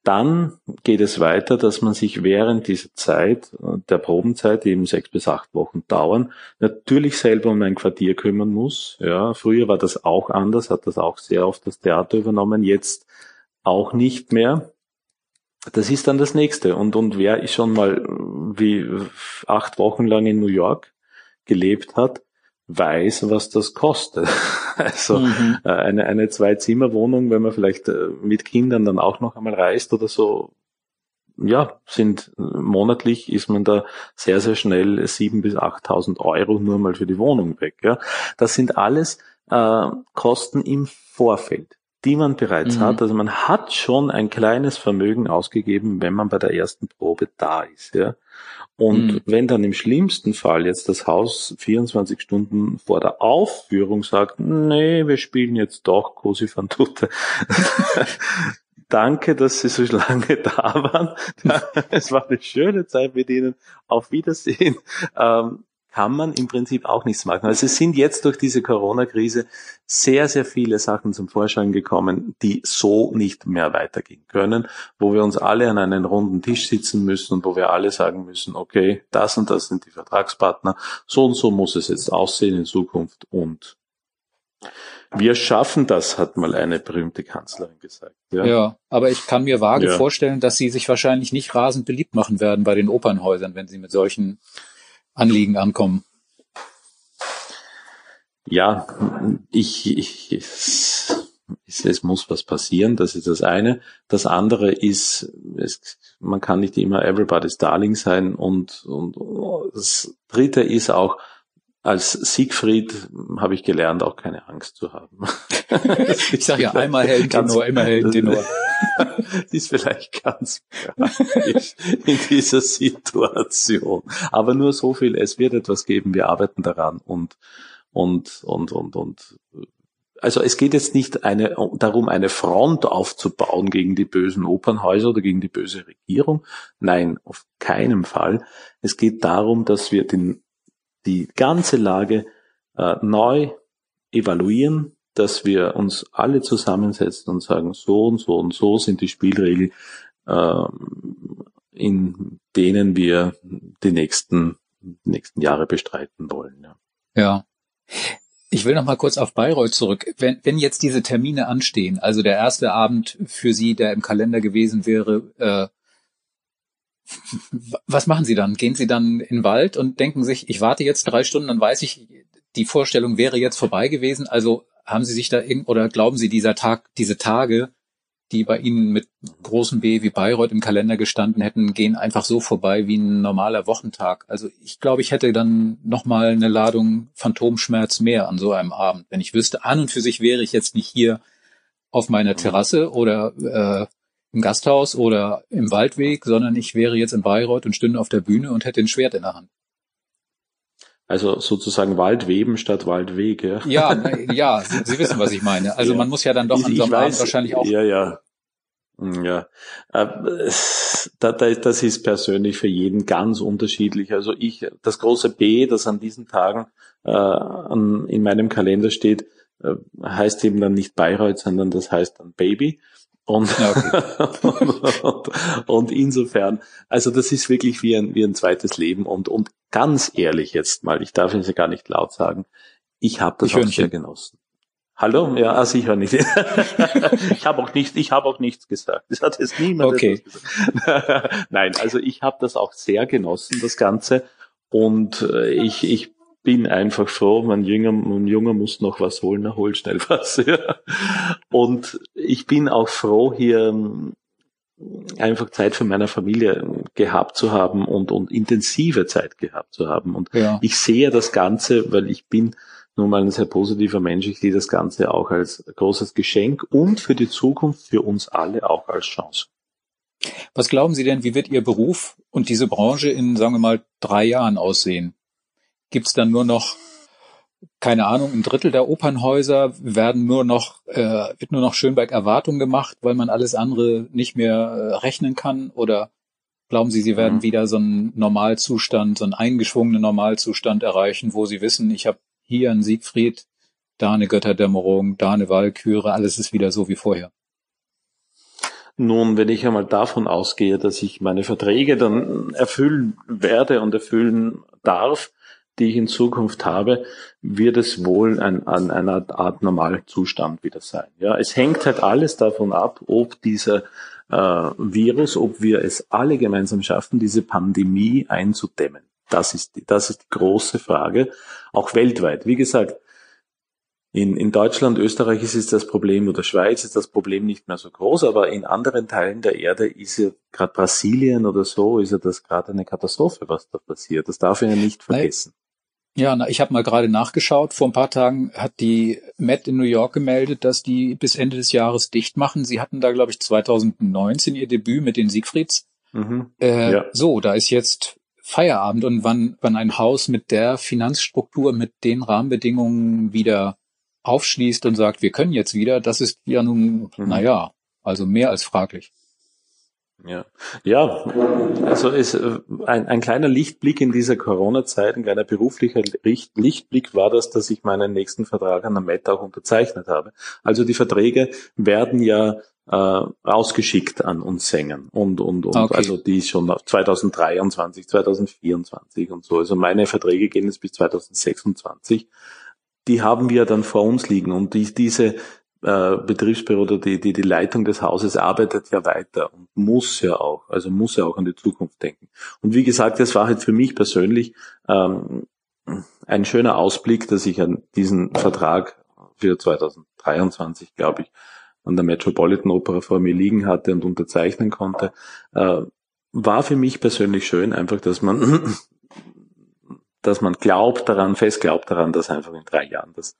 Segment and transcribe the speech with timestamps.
[0.02, 4.86] Dann geht es weiter, dass man sich während dieser Zeit, äh, der Probenzeit, die eben
[4.86, 8.96] sechs bis acht Wochen dauern, natürlich selber um ein Quartier kümmern muss.
[8.98, 9.34] Ja.
[9.34, 13.06] Früher war das auch anders, hat das auch sehr oft das Theater übernommen, jetzt
[13.62, 14.72] auch nicht mehr.
[15.72, 16.76] Das ist dann das nächste.
[16.76, 18.04] Und, und wer schon mal
[18.56, 18.86] wie
[19.46, 20.92] acht Wochen lang in New York
[21.44, 22.22] gelebt hat,
[22.68, 24.28] weiß, was das kostet.
[24.78, 25.58] Also mhm.
[25.64, 29.92] Äh, eine, eine Zwei-Zimmer-Wohnung, wenn man vielleicht äh, mit Kindern dann auch noch einmal reist
[29.92, 30.52] oder so,
[31.36, 36.94] ja, sind monatlich ist man da sehr, sehr schnell sieben bis achttausend Euro nur mal
[36.94, 37.78] für die Wohnung weg.
[37.82, 37.98] Ja.
[38.36, 39.18] Das sind alles
[39.50, 41.77] äh, Kosten im Vorfeld
[42.08, 42.80] die man bereits mhm.
[42.80, 43.02] hat.
[43.02, 47.60] Also man hat schon ein kleines Vermögen ausgegeben, wenn man bei der ersten Probe da
[47.60, 47.94] ist.
[47.94, 48.14] Ja.
[48.78, 49.20] Und mhm.
[49.26, 55.06] wenn dann im schlimmsten Fall jetzt das Haus 24 Stunden vor der Aufführung sagt, nee,
[55.06, 57.10] wir spielen jetzt doch Cosi van Tutte.
[58.88, 61.10] Danke, dass Sie so lange da waren.
[61.90, 63.54] es war eine schöne Zeit mit Ihnen.
[63.86, 64.76] Auf Wiedersehen.
[65.14, 65.64] Ähm,
[65.98, 67.46] kann man im Prinzip auch nichts machen.
[67.46, 69.46] Also es sind jetzt durch diese Corona-Krise
[69.84, 74.68] sehr, sehr viele Sachen zum Vorschein gekommen, die so nicht mehr weitergehen können,
[75.00, 78.26] wo wir uns alle an einen runden Tisch sitzen müssen und wo wir alle sagen
[78.26, 80.76] müssen, okay, das und das sind die Vertragspartner,
[81.08, 83.76] so und so muss es jetzt aussehen in Zukunft und
[85.10, 88.14] wir schaffen das, hat mal eine berühmte Kanzlerin gesagt.
[88.30, 89.96] Ja, ja aber ich kann mir vage ja.
[89.96, 93.78] vorstellen, dass sie sich wahrscheinlich nicht rasend beliebt machen werden bei den Opernhäusern, wenn sie
[93.78, 94.38] mit solchen
[95.18, 96.04] Anliegen ankommen?
[98.46, 98.86] Ja,
[99.50, 103.80] ich, ich es, es muss was passieren, das ist das eine.
[104.06, 109.16] Das andere ist, es, man kann nicht immer everybody's darling sein und, und
[109.74, 111.18] das dritte ist auch,
[111.82, 115.20] als Siegfried habe ich gelernt, auch keine Angst zu haben.
[116.32, 118.44] ich sage ja einmal Heldentenor, immer Heldentenor.
[118.98, 120.62] das ist vielleicht ganz
[120.96, 124.02] praktisch in dieser Situation.
[124.32, 127.38] Aber nur so viel, es wird etwas geben, wir arbeiten daran und,
[127.92, 129.38] und, und, und, und,
[130.20, 135.20] also es geht jetzt nicht eine, darum, eine Front aufzubauen gegen die bösen Opernhäuser oder
[135.20, 136.44] gegen die böse Regierung.
[136.80, 138.44] Nein, auf keinen Fall.
[138.82, 140.42] Es geht darum, dass wir den
[141.08, 142.26] die ganze Lage
[142.76, 143.50] äh, neu
[144.12, 149.08] evaluieren, dass wir uns alle zusammensetzen und sagen, so und so und so sind die
[149.08, 149.72] Spielregeln,
[150.26, 150.64] äh,
[151.72, 156.62] in denen wir die nächsten, die nächsten Jahre bestreiten wollen.
[156.62, 156.76] Ja.
[157.14, 157.44] ja.
[158.50, 160.14] Ich will noch mal kurz auf Bayreuth zurück.
[160.18, 164.40] Wenn, wenn jetzt diese Termine anstehen, also der erste Abend für Sie, der im Kalender
[164.40, 165.68] gewesen wäre, äh,
[167.86, 168.54] was machen Sie dann?
[168.54, 171.60] Gehen Sie dann in den Wald und denken sich, ich warte jetzt drei Stunden, dann
[171.60, 172.08] weiß ich,
[172.56, 174.26] die Vorstellung wäre jetzt vorbei gewesen.
[174.26, 177.70] Also haben Sie sich da irgend oder glauben Sie dieser Tag, diese Tage,
[178.32, 179.08] die bei Ihnen mit
[179.42, 183.66] großem B wie Bayreuth im Kalender gestanden hätten, gehen einfach so vorbei wie ein normaler
[183.66, 184.24] Wochentag.
[184.28, 189.06] Also ich glaube, ich hätte dann nochmal eine Ladung Phantomschmerz mehr an so einem Abend,
[189.08, 191.20] wenn ich wüsste, an und für sich wäre ich jetzt nicht hier
[191.90, 193.86] auf meiner Terrasse oder äh,
[194.32, 198.20] im Gasthaus oder im Waldweg, sondern ich wäre jetzt in Bayreuth und stünde auf der
[198.20, 199.48] Bühne und hätte ein Schwert in der Hand.
[201.06, 203.62] Also sozusagen Waldweben statt Waldweg, ja.
[203.66, 203.96] Ja,
[204.32, 205.76] ja, Sie, Sie wissen, was ich meine.
[205.78, 205.98] Also ja.
[205.98, 207.64] man muss ja dann doch an so einem Abend wahrscheinlich auch.
[207.64, 208.20] Ja, ja.
[208.98, 209.46] Hm, ja,
[209.92, 210.06] äh,
[211.20, 214.12] das ist persönlich für jeden ganz unterschiedlich.
[214.12, 216.66] Also ich, das große B, das an diesen Tagen
[217.04, 219.26] äh, in meinem Kalender steht,
[219.62, 222.80] äh, heißt eben dann nicht Bayreuth, sondern das heißt dann Baby.
[223.28, 225.00] Und, okay.
[225.02, 229.04] und, und, insofern, also das ist wirklich wie ein, wie ein zweites Leben.
[229.04, 232.46] Und, und ganz ehrlich jetzt mal, ich darf es ja gar nicht laut sagen,
[233.00, 234.38] ich habe das ich auch sehr genossen.
[234.96, 235.36] Hallo?
[235.36, 236.14] Ja, ah, sicher nicht.
[237.30, 239.04] ich habe auch nicht, ich habe auch nichts gesagt.
[239.10, 240.24] Das hat jetzt niemand okay.
[240.24, 241.46] gesagt.
[241.50, 244.24] Nein, also ich habe das auch sehr genossen, das Ganze.
[244.70, 246.14] Und äh, ich, ich
[246.48, 250.38] bin einfach froh, mein Jünger, mein Junge muss noch was holen, er holt schnell was.
[250.46, 250.76] Ja.
[251.50, 254.14] Und ich bin auch froh, hier ähm,
[255.18, 260.14] einfach Zeit für meine Familie gehabt zu haben und, und intensive Zeit gehabt zu haben.
[260.14, 260.58] Und ja.
[260.62, 262.56] ich sehe das Ganze, weil ich bin
[262.96, 264.26] nun mal ein sehr positiver Mensch.
[264.26, 268.70] Ich sehe das Ganze auch als großes Geschenk und für die Zukunft für uns alle
[268.70, 269.48] auch als Chance.
[270.54, 273.84] Was glauben Sie denn, wie wird Ihr Beruf und diese Branche in, sagen wir mal,
[274.00, 275.12] drei Jahren aussehen?
[275.90, 276.76] Gibt es dann nur noch,
[277.80, 282.58] keine Ahnung, ein Drittel der Opernhäuser werden nur noch, äh, wird nur noch Schönberg Erwartung
[282.58, 285.70] gemacht, weil man alles andere nicht mehr äh, rechnen kann?
[285.70, 286.10] Oder
[286.68, 287.42] glauben Sie, Sie werden mhm.
[287.42, 292.70] wieder so einen Normalzustand, so einen eingeschwungenen Normalzustand erreichen, wo Sie wissen, ich habe hier
[292.70, 293.46] ein Siegfried,
[293.98, 297.32] da eine Götterdämmerung, da eine Walküre, alles ist wieder so wie vorher.
[299.00, 304.64] Nun, wenn ich einmal davon ausgehe, dass ich meine Verträge dann erfüllen werde und erfüllen
[304.82, 305.30] darf,
[305.78, 307.04] die ich in Zukunft habe,
[307.42, 311.08] wird es wohl ein, an einer Art Normalzustand wieder sein.
[311.18, 313.84] Ja, es hängt halt alles davon ab, ob dieser
[314.30, 319.02] äh, Virus, ob wir es alle gemeinsam schaffen, diese Pandemie einzudämmen.
[319.28, 321.30] Das ist, die, das ist die große Frage,
[321.72, 322.46] auch weltweit.
[322.46, 322.96] Wie gesagt,
[324.12, 327.76] in, in Deutschland, Österreich ist es das Problem oder Schweiz ist das Problem nicht mehr
[327.76, 332.12] so groß, aber in anderen Teilen der Erde ist ja gerade Brasilien oder so, ist
[332.12, 334.28] ja das gerade eine Katastrophe, was da passiert.
[334.28, 335.52] Das darf ich ja nicht vergessen.
[336.18, 337.72] Ja, na, ich habe mal gerade nachgeschaut.
[337.72, 341.56] Vor ein paar Tagen hat die Met in New York gemeldet, dass die bis Ende
[341.56, 342.64] des Jahres dicht machen.
[342.64, 345.86] Sie hatten da, glaube ich, 2019 ihr Debüt mit den Siegfrieds.
[346.10, 347.04] Mhm, äh, ja.
[347.12, 352.24] So, da ist jetzt Feierabend und wann, wann ein Haus mit der Finanzstruktur, mit den
[352.24, 353.76] Rahmenbedingungen wieder
[354.24, 357.28] aufschließt und sagt, wir können jetzt wieder, das ist ja nun, mhm.
[357.28, 357.70] naja,
[358.02, 359.12] also mehr als fraglich.
[360.26, 360.44] Ja,
[360.82, 361.24] ja,
[361.84, 367.30] also ist äh, ein, ein kleiner Lichtblick in dieser Corona-Zeit, ein kleiner beruflicher Lichtblick war
[367.30, 370.32] das, dass ich meinen nächsten Vertrag an der Met auch unterzeichnet habe.
[370.64, 372.56] Also die Verträge werden ja
[372.90, 375.94] äh, ausgeschickt an uns Sängern und und und okay.
[375.94, 379.58] also die ist schon 2023, 2024 und so.
[379.58, 382.28] Also meine Verträge gehen jetzt bis 2026.
[383.06, 385.36] Die haben wir dann vor uns liegen und die, diese
[385.82, 390.34] äh, Betriebsbüro oder die, die, die Leitung des Hauses arbeitet ja weiter und muss ja
[390.34, 392.28] auch, also muss ja auch an die Zukunft denken.
[392.62, 394.54] Und wie gesagt, das war halt für mich persönlich
[394.88, 395.46] ähm,
[396.26, 399.02] ein schöner Ausblick, dass ich an diesen Vertrag
[399.36, 401.32] für 2023, glaube ich,
[401.84, 405.12] an der Metropolitan Opera vor mir liegen hatte und unterzeichnen konnte,
[405.54, 405.82] äh,
[406.32, 408.76] war für mich persönlich schön, einfach, dass man,
[410.22, 413.36] dass man glaubt daran, fest glaubt daran, dass einfach in drei Jahren das,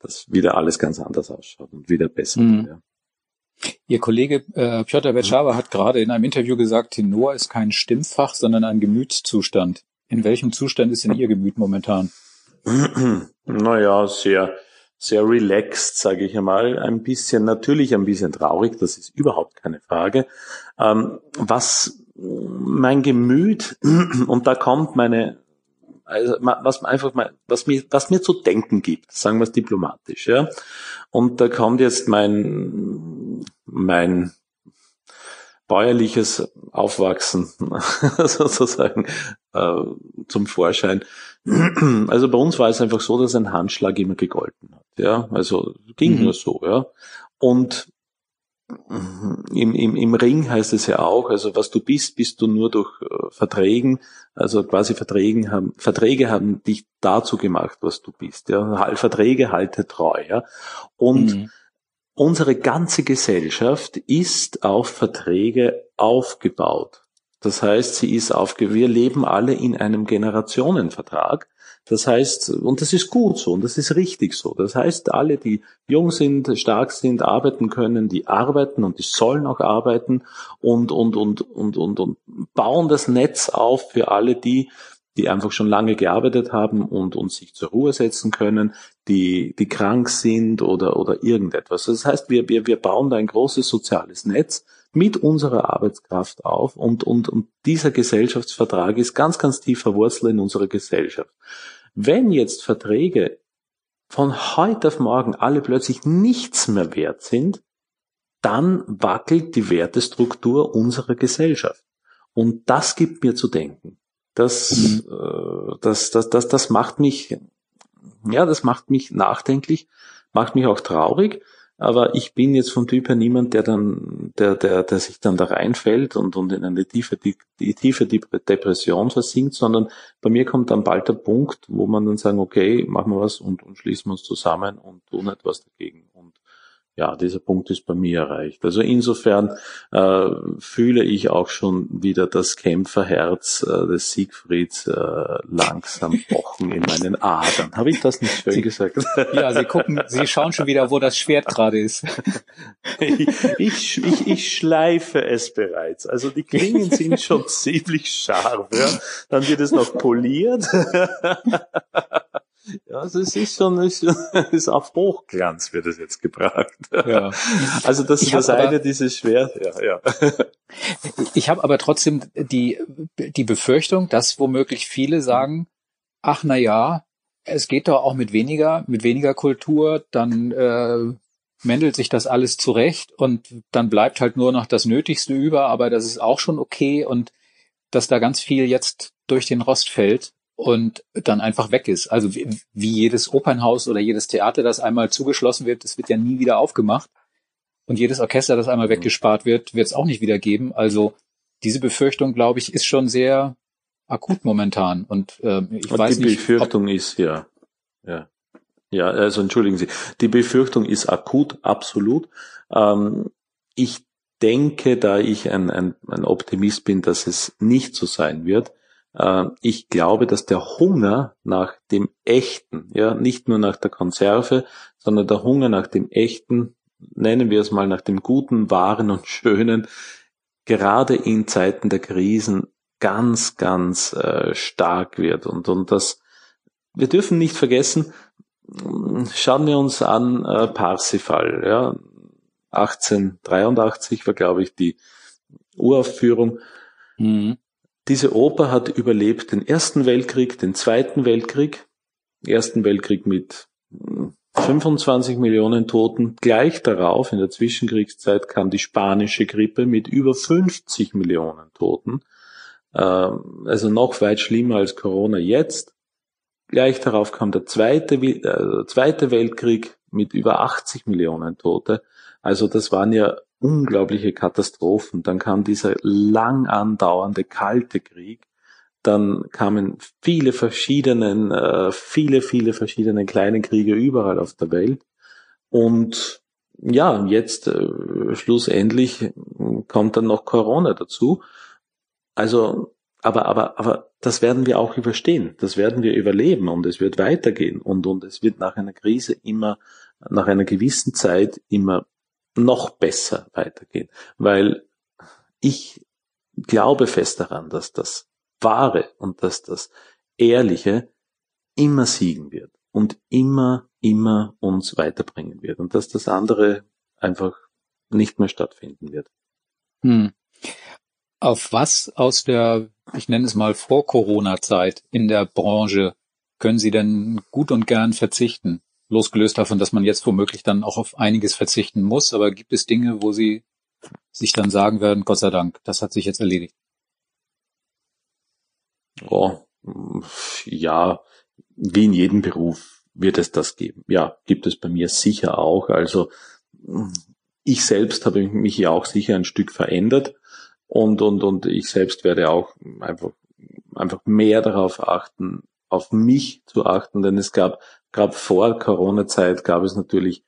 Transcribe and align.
das 0.00 0.26
wieder 0.30 0.56
alles 0.56 0.78
ganz 0.78 1.00
anders 1.00 1.30
ausschaut 1.30 1.72
und 1.72 1.88
wieder 1.88 2.08
besser 2.08 2.40
mhm. 2.40 2.66
Ja. 2.68 2.78
Ihr 3.88 3.98
Kollege 3.98 4.44
äh, 4.54 4.84
Piotr 4.84 5.12
Betschava 5.12 5.56
hat 5.56 5.70
gerade 5.70 6.00
in 6.00 6.10
einem 6.10 6.24
Interview 6.24 6.56
gesagt, 6.56 6.92
Tenor 6.92 7.34
ist 7.34 7.48
kein 7.48 7.72
Stimmfach, 7.72 8.34
sondern 8.34 8.62
ein 8.62 8.78
Gemütszustand. 8.78 9.84
In 10.08 10.24
welchem 10.24 10.52
Zustand 10.52 10.92
ist 10.92 11.04
denn 11.04 11.14
Ihr 11.14 11.28
Gemüt 11.28 11.58
momentan? 11.58 12.10
Naja, 13.50 14.06
sehr, 14.06 14.54
sehr 14.98 15.26
relaxed, 15.26 15.96
sage 15.96 16.26
ich 16.26 16.36
einmal. 16.36 16.78
Ein 16.78 17.02
bisschen, 17.02 17.44
natürlich 17.44 17.94
ein 17.94 18.04
bisschen 18.04 18.30
traurig, 18.30 18.78
das 18.78 18.98
ist 18.98 19.16
überhaupt 19.16 19.56
keine 19.56 19.80
Frage. 19.80 20.26
Ähm, 20.78 21.18
was 21.38 22.04
mein 22.14 23.02
Gemüt, 23.02 23.78
und 24.26 24.46
da 24.46 24.54
kommt 24.54 24.96
meine, 24.96 25.38
also 26.08 26.36
was 26.40 26.84
einfach 26.84 27.14
mal, 27.14 27.32
was 27.46 27.66
mir, 27.66 27.84
was 27.90 28.10
mir 28.10 28.22
zu 28.22 28.40
denken 28.42 28.82
gibt, 28.82 29.12
sagen 29.12 29.38
wir 29.38 29.44
es 29.44 29.52
diplomatisch, 29.52 30.26
ja. 30.26 30.48
Und 31.10 31.40
da 31.40 31.48
kommt 31.48 31.80
jetzt 31.80 32.08
mein, 32.08 33.44
mein 33.66 34.32
bäuerliches 35.68 36.50
Aufwachsen 36.72 37.52
sozusagen 38.18 39.06
äh, 39.52 39.82
zum 40.26 40.46
Vorschein. 40.46 41.04
Also 42.08 42.28
bei 42.28 42.38
uns 42.38 42.58
war 42.58 42.68
es 42.68 42.80
einfach 42.80 43.00
so, 43.00 43.20
dass 43.20 43.34
ein 43.34 43.52
Handschlag 43.52 43.98
immer 43.98 44.14
gegolten 44.14 44.74
hat. 44.74 44.86
Ja, 44.96 45.28
also 45.30 45.74
ging 45.96 46.16
mhm. 46.16 46.24
nur 46.24 46.32
so. 46.32 46.60
Ja, 46.64 46.86
und 47.38 47.92
im, 49.54 49.74
im, 49.74 49.96
im 49.96 50.14
Ring 50.14 50.50
heißt 50.50 50.72
es 50.72 50.86
ja 50.86 50.98
auch, 50.98 51.30
also 51.30 51.56
was 51.56 51.70
du 51.70 51.80
bist, 51.80 52.16
bist 52.16 52.40
du 52.40 52.46
nur 52.46 52.70
durch 52.70 52.90
äh, 53.02 53.30
Verträgen, 53.30 54.00
also 54.34 54.62
quasi 54.64 54.94
Verträgen 54.94 55.50
haben, 55.50 55.72
Verträge 55.76 56.30
haben 56.30 56.62
dich 56.62 56.86
dazu 57.00 57.36
gemacht, 57.36 57.78
was 57.80 58.02
du 58.02 58.12
bist. 58.12 58.48
Ja, 58.50 58.94
Verträge 58.96 59.50
halte 59.50 59.86
treu. 59.86 60.22
Ja, 60.28 60.44
und 60.96 61.34
mhm 61.34 61.50
unsere 62.18 62.56
ganze 62.56 63.04
Gesellschaft 63.04 63.96
ist 63.96 64.64
auf 64.64 64.88
Verträge 64.88 65.84
aufgebaut. 65.96 67.04
Das 67.40 67.62
heißt, 67.62 67.94
sie 67.94 68.14
ist 68.14 68.32
aufge 68.32 68.74
wir 68.74 68.88
leben 68.88 69.24
alle 69.24 69.54
in 69.54 69.76
einem 69.76 70.04
Generationenvertrag. 70.04 71.46
Das 71.88 72.06
heißt, 72.06 72.50
und 72.50 72.80
das 72.80 72.92
ist 72.92 73.08
gut 73.08 73.38
so 73.38 73.52
und 73.52 73.64
das 73.64 73.78
ist 73.78 73.96
richtig 73.96 74.34
so. 74.34 74.54
Das 74.56 74.74
heißt, 74.74 75.12
alle, 75.12 75.38
die 75.38 75.62
jung 75.88 76.10
sind, 76.10 76.58
stark 76.58 76.92
sind, 76.92 77.22
arbeiten 77.22 77.70
können, 77.70 78.08
die 78.08 78.26
arbeiten 78.26 78.84
und 78.84 78.98
die 78.98 79.02
sollen 79.02 79.46
auch 79.46 79.60
arbeiten 79.60 80.22
und, 80.60 80.92
und, 80.92 81.16
und, 81.16 81.40
und, 81.40 81.76
und, 81.76 82.00
und 82.00 82.18
bauen 82.54 82.88
das 82.88 83.08
Netz 83.08 83.48
auf 83.48 83.92
für 83.92 84.10
alle 84.10 84.34
die, 84.34 84.70
die 85.16 85.28
einfach 85.28 85.50
schon 85.50 85.66
lange 85.66 85.96
gearbeitet 85.96 86.52
haben 86.52 86.82
und, 86.82 87.16
und 87.16 87.32
sich 87.32 87.54
zur 87.54 87.70
Ruhe 87.70 87.92
setzen 87.92 88.30
können, 88.30 88.74
die, 89.08 89.54
die 89.58 89.68
krank 89.68 90.08
sind 90.08 90.62
oder, 90.62 90.96
oder 90.96 91.24
irgendetwas. 91.24 91.86
Das 91.86 92.04
heißt, 92.04 92.30
wir, 92.30 92.48
wir, 92.48 92.66
wir 92.66 92.80
bauen 92.80 93.10
da 93.10 93.16
ein 93.16 93.26
großes 93.26 93.66
soziales 93.66 94.24
Netz 94.24 94.64
mit 94.92 95.16
unserer 95.16 95.74
Arbeitskraft 95.74 96.44
auf 96.44 96.76
und, 96.76 97.04
und, 97.04 97.28
und 97.28 97.48
dieser 97.66 97.90
Gesellschaftsvertrag 97.90 98.96
ist 98.96 99.14
ganz, 99.14 99.38
ganz 99.38 99.60
tief 99.60 99.80
verwurzelt 99.80 100.32
in 100.32 100.40
unserer 100.40 100.66
Gesellschaft. 100.66 101.30
Wenn 101.94 102.30
jetzt 102.30 102.64
Verträge 102.64 103.38
von 104.08 104.56
heute 104.56 104.88
auf 104.88 104.98
morgen 104.98 105.34
alle 105.34 105.60
plötzlich 105.60 106.04
nichts 106.04 106.68
mehr 106.68 106.94
wert 106.94 107.22
sind, 107.22 107.62
dann 108.40 108.84
wackelt 108.86 109.56
die 109.56 109.68
Wertestruktur 109.70 110.74
unserer 110.74 111.14
Gesellschaft. 111.14 111.84
Und 112.32 112.70
das 112.70 112.94
gibt 112.94 113.24
mir 113.24 113.34
zu 113.34 113.48
denken. 113.48 113.98
Das, 114.34 114.76
mhm. 114.76 115.04
äh, 115.10 115.76
das, 115.80 116.10
das, 116.10 116.30
das, 116.30 116.48
das 116.48 116.70
macht 116.70 117.00
mich, 117.00 117.36
ja, 118.30 118.46
das 118.46 118.62
macht 118.62 118.90
mich 118.90 119.10
nachdenklich, 119.10 119.88
macht 120.32 120.54
mich 120.54 120.66
auch 120.66 120.80
traurig. 120.80 121.42
Aber 121.80 122.16
ich 122.16 122.34
bin 122.34 122.56
jetzt 122.56 122.72
vom 122.72 122.88
Typ 122.88 123.08
her 123.08 123.14
niemand, 123.14 123.54
der 123.54 123.62
dann, 123.62 124.32
der, 124.36 124.56
der, 124.56 124.82
der 124.82 124.98
sich 124.98 125.20
dann 125.20 125.36
da 125.36 125.44
reinfällt 125.44 126.16
und, 126.16 126.34
und 126.34 126.52
in 126.52 126.64
eine 126.64 126.84
tiefe, 126.84 127.16
die, 127.16 127.36
tiefe 127.74 128.04
Depression 128.04 129.10
versinkt, 129.10 129.54
sondern 129.54 129.88
bei 130.20 130.28
mir 130.28 130.44
kommt 130.44 130.72
dann 130.72 130.82
bald 130.82 131.08
der 131.08 131.12
Punkt, 131.12 131.66
wo 131.68 131.86
man 131.86 132.04
dann 132.04 132.16
sagen, 132.16 132.40
okay, 132.40 132.84
machen 132.88 133.12
wir 133.12 133.20
was 133.20 133.40
und, 133.40 133.62
und 133.62 133.78
schließen 133.78 134.08
wir 134.08 134.12
uns 134.12 134.24
zusammen 134.24 134.76
und 134.76 135.06
tun 135.06 135.28
etwas 135.28 135.64
dagegen. 135.64 136.10
Und 136.14 136.34
ja, 136.98 137.14
dieser 137.14 137.38
Punkt 137.38 137.70
ist 137.70 137.86
bei 137.86 137.94
mir 137.94 138.22
erreicht. 138.22 138.64
Also 138.64 138.80
insofern 138.80 139.56
äh, 139.92 140.30
fühle 140.58 141.04
ich 141.04 141.30
auch 141.30 141.48
schon 141.48 141.86
wieder 141.90 142.26
das 142.26 142.56
Kämpferherz 142.56 143.64
äh, 143.64 143.86
des 143.86 144.10
Siegfrieds 144.10 144.88
äh, 144.88 145.38
langsam 145.48 146.20
pochen 146.28 146.72
in 146.72 146.80
meinen 146.80 147.14
Adern. 147.22 147.70
Habe 147.76 147.90
ich 147.90 148.00
das 148.00 148.20
nicht 148.20 148.42
schön 148.42 148.52
Sie, 148.54 148.62
gesagt? 148.62 148.96
Ja, 149.32 149.52
Sie 149.52 149.64
gucken, 149.64 150.02
Sie 150.08 150.26
schauen 150.26 150.52
schon 150.52 150.66
wieder, 150.66 150.90
wo 150.90 150.98
das 150.98 151.16
Schwert 151.16 151.46
gerade 151.46 151.78
ist. 151.78 152.04
ich, 152.98 153.28
ich, 153.58 154.04
ich, 154.04 154.26
ich 154.26 154.56
schleife 154.56 155.24
es 155.24 155.54
bereits. 155.54 156.04
Also 156.04 156.30
die 156.30 156.42
Klingen 156.42 156.90
sind 156.90 157.20
schon 157.20 157.46
ziemlich 157.46 158.10
scharf. 158.10 158.68
Ja? 158.72 158.88
Dann 159.28 159.46
wird 159.46 159.60
es 159.60 159.70
noch 159.70 159.96
poliert. 159.96 160.66
Ja, 162.86 163.00
also 163.00 163.20
es 163.20 163.36
ist 163.36 163.56
schon, 163.56 163.78
ist, 163.82 164.02
ist 164.52 164.68
auf 164.68 164.92
Hochglanz 164.94 165.72
wird 165.72 165.86
es 165.86 165.98
jetzt 165.98 166.20
gebracht. 166.20 166.76
Ja. 166.92 167.30
Also 167.84 168.02
das 168.02 168.22
ist 168.22 168.34
das 168.34 168.50
eine, 168.50 168.80
dieses 168.80 169.16
Schwert, 169.16 169.54
ja, 169.64 169.82
ja. 169.82 170.00
Ich 171.34 171.48
habe 171.48 171.64
aber 171.64 171.78
trotzdem 171.78 172.22
die, 172.34 172.78
die 173.18 173.44
Befürchtung, 173.44 174.08
dass 174.08 174.38
womöglich 174.38 174.86
viele 174.86 175.22
sagen, 175.22 175.66
ach 176.22 176.44
na 176.44 176.56
ja, 176.56 177.04
es 177.44 177.68
geht 177.68 177.88
doch 177.88 178.02
auch 178.02 178.14
mit 178.14 178.32
weniger, 178.32 178.84
mit 178.86 179.02
weniger 179.02 179.34
Kultur, 179.34 180.04
dann 180.10 180.52
äh, 180.52 181.14
mändelt 181.62 181.96
sich 181.96 182.08
das 182.08 182.26
alles 182.26 182.56
zurecht 182.56 183.12
und 183.12 183.48
dann 183.70 183.88
bleibt 183.88 184.20
halt 184.20 184.36
nur 184.36 184.52
noch 184.52 184.66
das 184.66 184.84
Nötigste 184.84 185.34
über, 185.34 185.66
aber 185.66 185.90
das 185.90 186.04
ist 186.04 186.20
auch 186.20 186.38
schon 186.38 186.58
okay 186.58 187.04
und 187.04 187.32
dass 187.90 188.08
da 188.08 188.18
ganz 188.18 188.40
viel 188.40 188.64
jetzt 188.66 189.12
durch 189.26 189.46
den 189.46 189.62
Rost 189.62 189.88
fällt 189.88 190.32
und 190.58 191.04
dann 191.14 191.40
einfach 191.40 191.70
weg 191.70 191.86
ist. 191.86 192.08
Also 192.08 192.34
wie, 192.34 192.50
wie 192.72 192.90
jedes 192.90 193.32
Opernhaus 193.32 193.86
oder 193.86 194.00
jedes 194.00 194.26
Theater, 194.26 194.64
das 194.64 194.80
einmal 194.80 195.08
zugeschlossen 195.08 195.66
wird, 195.66 195.84
das 195.84 195.98
wird 195.98 196.08
ja 196.08 196.16
nie 196.16 196.40
wieder 196.40 196.58
aufgemacht. 196.58 197.08
Und 197.86 198.00
jedes 198.00 198.18
Orchester, 198.18 198.56
das 198.56 198.66
einmal 198.66 198.88
weggespart 198.88 199.44
wird, 199.44 199.74
wird 199.74 199.86
es 199.86 199.92
auch 199.92 200.04
nicht 200.04 200.20
wieder 200.20 200.40
geben. 200.40 200.72
Also 200.72 201.14
diese 201.62 201.78
Befürchtung, 201.78 202.34
glaube 202.34 202.58
ich, 202.58 202.74
ist 202.74 202.84
schon 202.84 203.08
sehr 203.08 203.56
akut 204.08 204.44
momentan. 204.44 205.04
Und 205.04 205.38
äh, 205.44 205.62
ich 205.70 205.92
Und 205.92 205.98
weiß 205.98 206.18
die 206.18 206.24
nicht. 206.24 206.32
Die 206.32 206.36
Befürchtung 206.38 206.88
ist 206.88 207.18
ja, 207.18 207.46
ja, 208.04 208.28
ja. 208.90 209.06
Also 209.06 209.40
entschuldigen 209.40 209.78
Sie, 209.78 209.86
die 210.20 210.28
Befürchtung 210.28 210.84
ist 210.84 211.08
akut, 211.08 211.58
absolut. 211.62 212.28
Ähm, 212.74 213.30
ich 213.76 214.04
denke, 214.42 214.96
da 214.96 215.20
ich 215.20 215.52
ein, 215.52 215.70
ein, 215.70 215.94
ein 216.08 216.24
Optimist 216.24 216.82
bin, 216.82 217.00
dass 217.00 217.28
es 217.28 217.54
nicht 217.60 217.94
so 217.94 218.06
sein 218.06 218.44
wird, 218.44 218.72
ich 219.62 219.88
glaube, 219.88 220.26
dass 220.26 220.46
der 220.46 220.78
Hunger 220.78 221.34
nach 221.42 221.74
dem 221.90 222.08
Echten, 222.24 222.88
ja, 222.94 223.14
nicht 223.14 223.48
nur 223.48 223.58
nach 223.58 223.76
der 223.76 223.90
Konserve, 223.90 224.64
sondern 224.96 225.26
der 225.26 225.42
Hunger 225.42 225.68
nach 225.68 225.88
dem 225.88 226.08
Echten, 226.10 226.76
nennen 227.14 227.50
wir 227.50 227.60
es 227.60 227.72
mal 227.72 227.88
nach 227.88 228.00
dem 228.00 228.22
Guten, 228.22 228.70
Wahren 228.70 229.10
und 229.10 229.26
Schönen, 229.26 229.88
gerade 230.66 231.16
in 231.16 231.48
Zeiten 231.48 231.88
der 231.88 231.98
Krisen 231.98 232.68
ganz, 233.00 233.56
ganz 233.56 234.12
äh, 234.12 234.54
stark 234.54 235.18
wird. 235.18 235.46
Und, 235.46 235.68
und 235.68 235.90
das, 235.90 236.20
wir 236.94 237.08
dürfen 237.08 237.38
nicht 237.38 237.56
vergessen, 237.56 238.12
schauen 239.34 239.66
wir 239.66 239.78
uns 239.78 240.02
an 240.02 240.44
äh, 240.44 240.68
Parsifal, 240.68 241.62
ja, 241.66 241.96
1883 242.70 244.26
war, 244.26 244.34
glaube 244.34 244.62
ich, 244.62 244.74
die 244.74 244.96
Uraufführung. 245.76 246.58
Mhm. 247.16 247.56
Diese 248.08 248.34
Oper 248.34 248.70
hat 248.70 248.88
überlebt 248.88 249.52
den 249.52 249.66
Ersten 249.66 250.06
Weltkrieg, 250.06 250.58
den 250.58 250.74
Zweiten 250.74 251.26
Weltkrieg, 251.26 251.86
Ersten 252.46 252.82
Weltkrieg 252.84 253.26
mit 253.26 253.68
25 254.54 255.34
hm, 255.34 255.40
Millionen 255.42 255.86
Toten. 255.86 256.36
Gleich 256.40 256.82
darauf, 256.82 257.32
in 257.32 257.38
der 257.38 257.50
Zwischenkriegszeit, 257.50 258.48
kam 258.48 258.70
die 258.70 258.78
spanische 258.78 259.44
Grippe 259.44 259.84
mit 259.84 260.08
über 260.08 260.34
50 260.34 261.14
Millionen 261.14 261.70
Toten. 261.74 262.20
Ähm, 262.94 263.66
also 263.66 263.90
noch 263.90 264.20
weit 264.22 264.40
schlimmer 264.40 264.76
als 264.76 264.96
Corona 264.96 265.38
jetzt. 265.38 265.94
Gleich 266.68 267.00
darauf 267.00 267.32
kam 267.32 267.50
der 267.52 267.66
Zweite, 267.66 268.14
äh, 268.14 268.86
Zweite 268.86 269.30
Weltkrieg 269.30 269.98
mit 270.10 270.32
über 270.32 270.60
80 270.60 271.06
Millionen 271.06 271.58
Tote. 271.58 272.02
Also 272.40 272.68
das 272.68 272.90
waren 272.90 273.12
ja 273.12 273.36
unglaubliche 273.60 274.32
Katastrophen. 274.32 275.22
Dann 275.22 275.38
kam 275.38 275.64
dieser 275.64 275.94
lang 276.02 276.66
andauernde 276.66 277.44
kalte 277.44 278.00
Krieg. 278.00 278.46
Dann 279.02 279.44
kamen 279.50 279.98
viele 280.22 280.52
verschiedene, 280.52 281.88
äh, 281.88 281.92
viele, 281.92 282.42
viele 282.42 282.72
verschiedene 282.72 283.26
kleine 283.26 283.60
Kriege 283.60 283.94
überall 283.94 284.38
auf 284.38 284.54
der 284.54 284.70
Welt. 284.70 285.02
Und 285.70 286.42
ja, 286.80 287.26
jetzt 287.26 287.68
äh, 287.68 288.34
schlussendlich 288.34 289.32
kommt 289.88 290.16
dann 290.16 290.26
noch 290.26 290.44
Corona 290.44 290.94
dazu. 290.94 291.42
Also, 292.34 292.94
aber, 293.20 293.46
aber, 293.46 293.78
aber 293.78 294.10
das 294.20 294.42
werden 294.42 294.66
wir 294.66 294.78
auch 294.78 294.96
überstehen. 294.96 295.54
Das 295.58 295.76
werden 295.76 296.02
wir 296.02 296.14
überleben 296.14 296.68
und 296.68 296.86
es 296.86 297.00
wird 297.00 297.18
weitergehen 297.18 297.80
und, 297.80 298.06
und 298.06 298.24
es 298.24 298.42
wird 298.42 298.58
nach 298.58 298.76
einer 298.76 298.92
Krise 298.92 299.36
immer, 299.42 299.78
nach 300.28 300.46
einer 300.46 300.64
gewissen 300.64 301.14
Zeit 301.14 301.60
immer 301.68 302.06
noch 302.58 302.90
besser 302.90 303.48
weitergehen. 303.52 304.08
Weil 304.36 304.86
ich 305.60 306.04
glaube 306.56 307.06
fest 307.06 307.40
daran, 307.40 307.70
dass 307.70 307.92
das 307.92 308.28
Wahre 308.60 309.10
und 309.18 309.42
dass 309.42 309.62
das 309.62 309.90
Ehrliche 310.36 311.12
immer 311.74 312.06
siegen 312.06 312.50
wird 312.50 312.72
und 312.90 313.18
immer, 313.28 313.88
immer 314.00 314.56
uns 314.60 314.96
weiterbringen 314.96 315.62
wird 315.62 315.78
und 315.78 315.94
dass 315.94 316.08
das 316.08 316.28
andere 316.28 316.84
einfach 317.16 317.56
nicht 318.10 318.38
mehr 318.38 318.48
stattfinden 318.48 319.12
wird. 319.12 319.28
Hm. 320.02 320.32
Auf 321.40 321.72
was 321.72 322.10
aus 322.16 322.42
der, 322.44 322.90
ich 323.14 323.28
nenne 323.28 323.46
es 323.46 323.54
mal 323.54 323.74
Vor-Corona-Zeit 323.74 325.04
in 325.10 325.28
der 325.28 325.46
Branche 325.46 326.16
können 326.58 326.80
Sie 326.80 326.90
denn 326.90 327.40
gut 327.52 327.70
und 327.70 327.86
gern 327.86 328.12
verzichten? 328.12 328.82
Losgelöst 329.08 329.58
davon, 329.58 329.78
dass 329.78 329.92
man 329.92 330.04
jetzt 330.04 330.26
womöglich 330.26 330.62
dann 330.62 330.84
auch 330.84 330.98
auf 330.98 331.18
einiges 331.18 331.54
verzichten 331.54 332.02
muss, 332.02 332.32
aber 332.32 332.50
gibt 332.50 332.72
es 332.72 332.86
Dinge, 332.86 333.22
wo 333.22 333.32
Sie 333.32 333.64
sich 334.30 334.52
dann 334.52 334.70
sagen 334.70 335.00
werden, 335.00 335.24
Gott 335.24 335.38
sei 335.38 335.50
Dank, 335.50 335.80
das 335.84 336.02
hat 336.02 336.12
sich 336.12 336.24
jetzt 336.24 336.40
erledigt? 336.40 336.74
Oh, 339.28 339.58
ja, 340.64 341.20
wie 341.76 342.04
in 342.04 342.12
jedem 342.12 342.42
Beruf 342.42 343.02
wird 343.14 343.38
es 343.38 343.50
das 343.50 343.76
geben. 343.76 344.04
Ja, 344.08 344.36
gibt 344.46 344.66
es 344.66 344.76
bei 344.76 344.88
mir 344.88 345.08
sicher 345.08 345.58
auch. 345.58 345.88
Also 345.88 346.30
ich 347.64 347.84
selbst 347.84 348.26
habe 348.26 348.46
mich 348.48 348.78
ja 348.78 348.90
auch 348.90 349.06
sicher 349.06 349.34
ein 349.34 349.44
Stück 349.44 349.72
verändert 349.72 350.34
und, 350.86 351.20
und, 351.20 351.42
und 351.42 351.66
ich 351.66 351.90
selbst 351.90 352.24
werde 352.24 352.50
auch 352.50 352.74
einfach, 353.00 353.30
einfach 353.94 354.20
mehr 354.24 354.62
darauf 354.62 355.06
achten, 355.06 355.64
auf 355.88 356.12
mich 356.12 356.62
zu 356.66 356.86
achten, 356.86 357.22
denn 357.22 357.38
es 357.38 357.52
gab 357.52 357.80
gerade 358.12 358.32
vor 358.32 358.78
Corona-Zeit 358.78 359.64
gab 359.64 359.82
es 359.82 359.96
natürlich 359.96 360.44